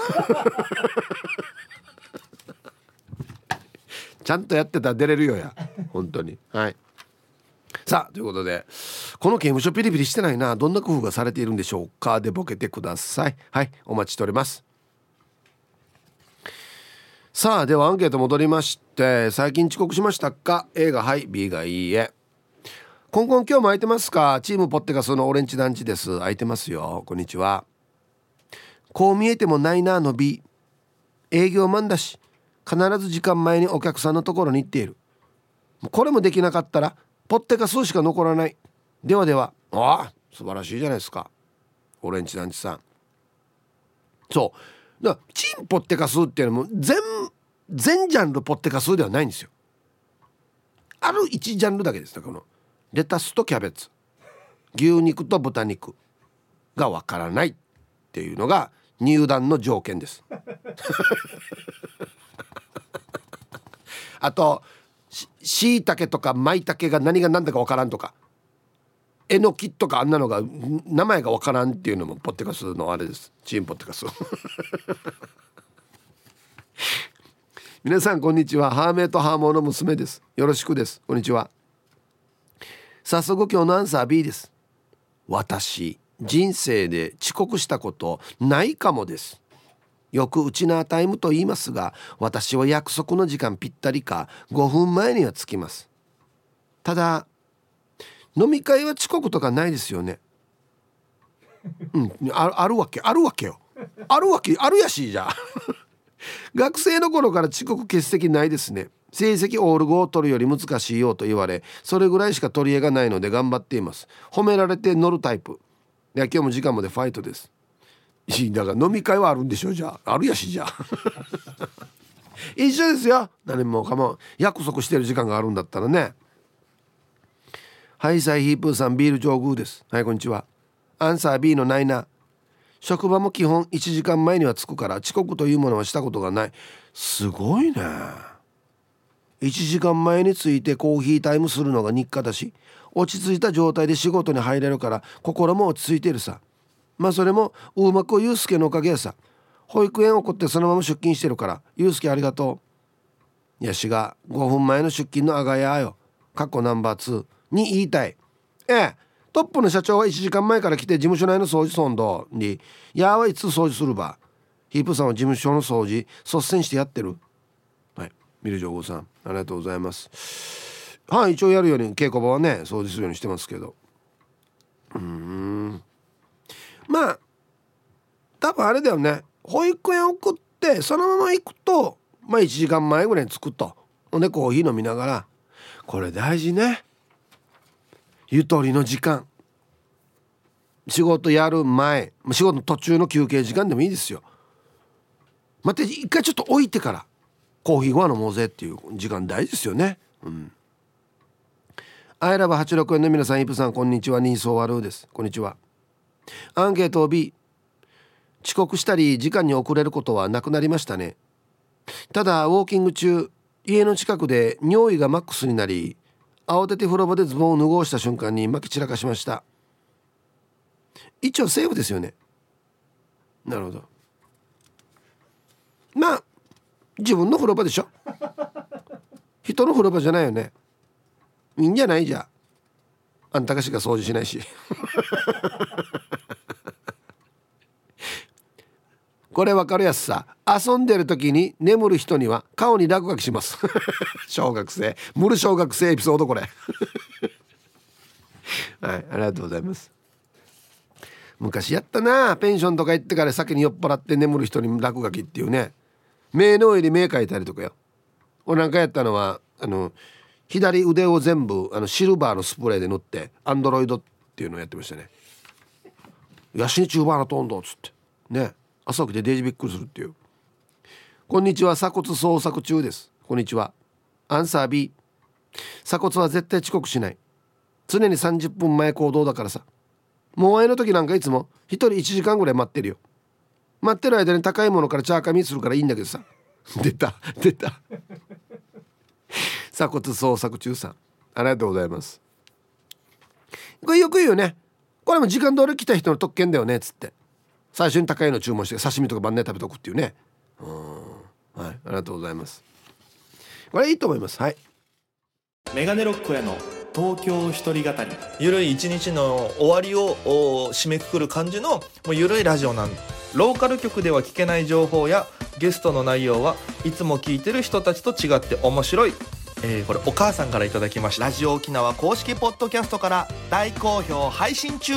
[4.24, 5.56] ちゃんとやってたら出れるよや
[5.92, 6.38] 本当に。
[6.52, 6.76] はい。
[7.88, 8.66] さあということで
[9.20, 12.22] この刑務所ピリピリしてないなどんな工夫がされているんでしょうか？
[12.22, 13.36] でボケてください。
[13.50, 14.64] はいお待ちしております。
[17.34, 22.14] さあではアンケート戻りまして最近遅刻しましたか？A がはい B がいいえ。
[23.14, 24.40] コンコン今日も空いてますか？
[24.42, 26.18] チームポッテガスのオレンジ団地です。
[26.18, 27.04] 空いてますよ。
[27.06, 27.64] こんにちは。
[28.92, 30.42] こう見えてもないなの B
[31.30, 32.18] 営業マンだし
[32.68, 34.98] 必ず時間前にお客さんのところに行っている。
[35.92, 36.96] これもできなかったら
[37.28, 38.58] ポッテガスしか残らない。
[39.04, 39.54] ではでは。
[39.70, 41.30] ああ素晴らしいじゃないですか。
[42.02, 42.80] オレンジ団地さん。
[44.32, 44.54] そ
[45.00, 45.06] う。
[45.06, 46.98] だチンポッテカスっていうのも全
[47.70, 49.52] 全ジャンルポッテカスではないんですよ。
[51.00, 52.42] ある一ジャンルだけですねこの。
[52.94, 53.90] レタスとキャベツ。
[54.76, 55.96] 牛肉と豚肉。
[56.76, 57.48] がわからない。
[57.50, 57.56] っ
[58.12, 58.70] ていうのが
[59.00, 60.24] 入団の条件です。
[64.20, 64.62] あと
[65.10, 68.14] しいたけとかまいたけが何が何だかわからんとか。
[69.28, 70.44] えのきとかあんなのが
[70.86, 73.34] 名前がわからんっていうのもポッテカスのあれです。
[73.44, 74.06] チームポッテカス
[77.84, 78.70] 皆さんこんにちは。
[78.70, 80.22] ハーメイとハーモンの娘です。
[80.36, 81.02] よろしくです。
[81.08, 81.50] こんにちは。
[83.04, 84.52] 早速今日のアンサー B です。
[85.28, 89.42] 私人生で遅刻したことないかもです。
[90.14, 95.90] よくウチナータイムと言いますが私は約束の時間ぴったりか5分前には着きます。
[96.82, 97.28] ただ
[98.36, 100.20] 飲み会は遅刻とかないですよね。
[101.94, 103.60] うんああるわけあるわけよ。
[104.08, 105.36] あるわけあるやしじゃあ。
[106.56, 108.90] 学生の頃から遅刻欠席ないですね。
[109.12, 114.08] 成績オール5を取るより難しいよと言われそれぐらいしか取り柄がないので頑張っています。
[114.32, 115.60] 褒められて乗るタイプ。
[116.16, 117.52] いや今日も時間までファイトです。
[118.52, 120.74] だから飲み会はあるんでしょじゃああるやしじゃあ。
[122.58, 123.30] 一緒ですよ。
[123.46, 124.18] 何もかも。
[124.38, 126.14] 約束してる時間があるんだったらね。
[127.98, 129.86] はいサイヒープーさんビール上宮です。
[129.90, 130.46] はいこんにちは。
[131.00, 132.08] アンサー B のないな
[132.84, 136.52] 職場も基本1時間前には着くから遅刻というものはしたことがない。
[136.94, 137.82] すごいね。
[139.40, 142.52] 1時間前に着いてコーヒータイムするのが日課だし
[142.92, 146.42] 落ち着いた状態で仕事に入れるから心も落ち着いてるさ。
[146.98, 149.16] まあそれもうまくゆうすけのおかげやさ。
[149.66, 152.60] 保育園送ってそのまま出勤してるからゆうすけありがと
[153.62, 153.66] う。
[153.66, 155.96] やしが5分前の出勤のあがやよ。
[156.36, 158.18] 過去ナンバー2に言いたい。
[158.68, 159.03] ええ。
[159.34, 162.62] トップの社長は1時間前から来て事務所内の掃除ソンドに
[162.94, 164.20] 「やはいつ掃除するば」
[164.70, 167.18] ヒープさんは事務所の掃除率先してやってる。
[167.96, 168.12] はい。
[168.42, 171.00] ミルジョーゴさんありがとうございます。
[171.08, 173.76] はい一応やるように稽古場はね掃除するようにしてますけど。
[174.96, 175.82] うん。
[176.88, 177.20] まあ
[178.40, 179.24] 多分あれだよね。
[179.44, 183.76] 保育園送ってそのまま行くとまあ1時間前ぐらいに着くと。
[184.12, 185.26] ほんでコーヒー飲みながら。
[185.88, 186.84] これ大事ね。
[188.34, 189.28] ゆとりの時間。
[190.88, 194.24] 仕事やる前仕事の途中の休憩時間でもいいですよ。
[195.62, 197.06] 待って一回ちょっと置いてから
[197.62, 200.00] コーヒーご飯飲もうぜっていう時間大事ですよね。
[200.24, 200.52] うん。
[202.20, 204.20] アイラブ86円の皆さんイプさんこんにちは。
[204.20, 205.08] ニーソーワルーです。
[205.14, 205.56] こんにちは。
[206.56, 207.36] アンケート B
[208.44, 211.18] 遅刻したり時間に遅れることはなくなりましたね。
[212.12, 213.30] ただウォーキング中
[213.64, 215.98] 家の近くで尿意がマックスになり
[216.46, 219.44] 慌てて風呂場でズボンを脱ごうした瞬間に巻き散らかしました。
[221.22, 222.14] 一応セーフですよね。
[223.46, 223.84] なるほど。
[225.96, 226.24] まあ
[226.98, 227.88] 自分の風呂場でしょ。
[229.42, 230.52] 人の風呂場じゃないよね。
[231.58, 232.06] いいんじゃない？
[232.06, 232.28] じゃ
[233.32, 233.40] あ。
[233.40, 234.42] んたがしか掃除しないし。
[239.34, 240.26] これわかるやつさ。
[240.48, 243.58] 遊んでる時に眠る人には顔に落書きします。
[244.28, 244.96] 小学生。
[245.16, 246.42] 無る小学生エピソードこれ。
[248.82, 249.92] はいありがとうございます。
[251.40, 252.38] 昔やったな。
[252.38, 255.74] ペンションとか行ってから先に酔っ払って眠る人に落書きっていうね。
[256.32, 257.74] 目の上に目描いたりとかよ。
[258.46, 259.92] 俺なんかやったのはあの
[260.48, 264.02] 左腕を全部あのシルバーのスプレーで塗ってアンドロイドっ
[264.36, 265.10] ていうのをやってましたね
[266.54, 267.92] 「ヤシニチューバーのトンド」っつって。
[268.30, 268.54] ね。
[268.86, 270.14] 朝起きてデージびっくりするっていう。
[271.28, 273.12] こんにちは鎖骨捜索中です。
[273.24, 273.74] こんにちは。
[274.28, 274.92] アンサー B
[275.84, 277.18] 鎖骨は絶対遅刻しない。
[277.88, 279.64] 常に30分前行動だからさ。
[280.36, 282.98] もう前の時なんかいつも1人1時間ぐらい待ってるよ。
[283.82, 286.22] 待ってる間に高いものからチャーカミするからいいんだけどさ。
[286.82, 287.82] 出た出た。
[289.72, 290.96] 鎖骨捜索中さん。
[291.36, 292.22] ありがとうございます。
[293.86, 294.56] これよく言うよね。
[295.04, 297.14] これも時間通り来た人の特権だよねっつって。
[297.74, 300.14] 最初に高いの注文して刺身とか晩年食べとくっていうね。
[300.62, 300.94] うん。
[301.54, 301.80] はい。
[301.86, 302.64] ありがとうございます。
[303.72, 304.40] これいいと思います。
[304.42, 304.56] はい。
[305.74, 306.56] メガネロックへの
[306.96, 308.12] 東京一人語り。
[308.40, 310.16] ゆるい一日の終わりを
[310.72, 312.92] 締めくくる感じのもうゆるいラジオなん
[313.34, 315.26] ローカル局では聞けない情報や
[315.58, 316.56] ゲストの内容は
[316.86, 319.14] いつも聞いてる人たちと違って面白い。
[319.64, 321.26] えーこれお母さんからいただきました。
[321.26, 324.94] ラジオ沖縄公式ポッドキャストから大好評配信中。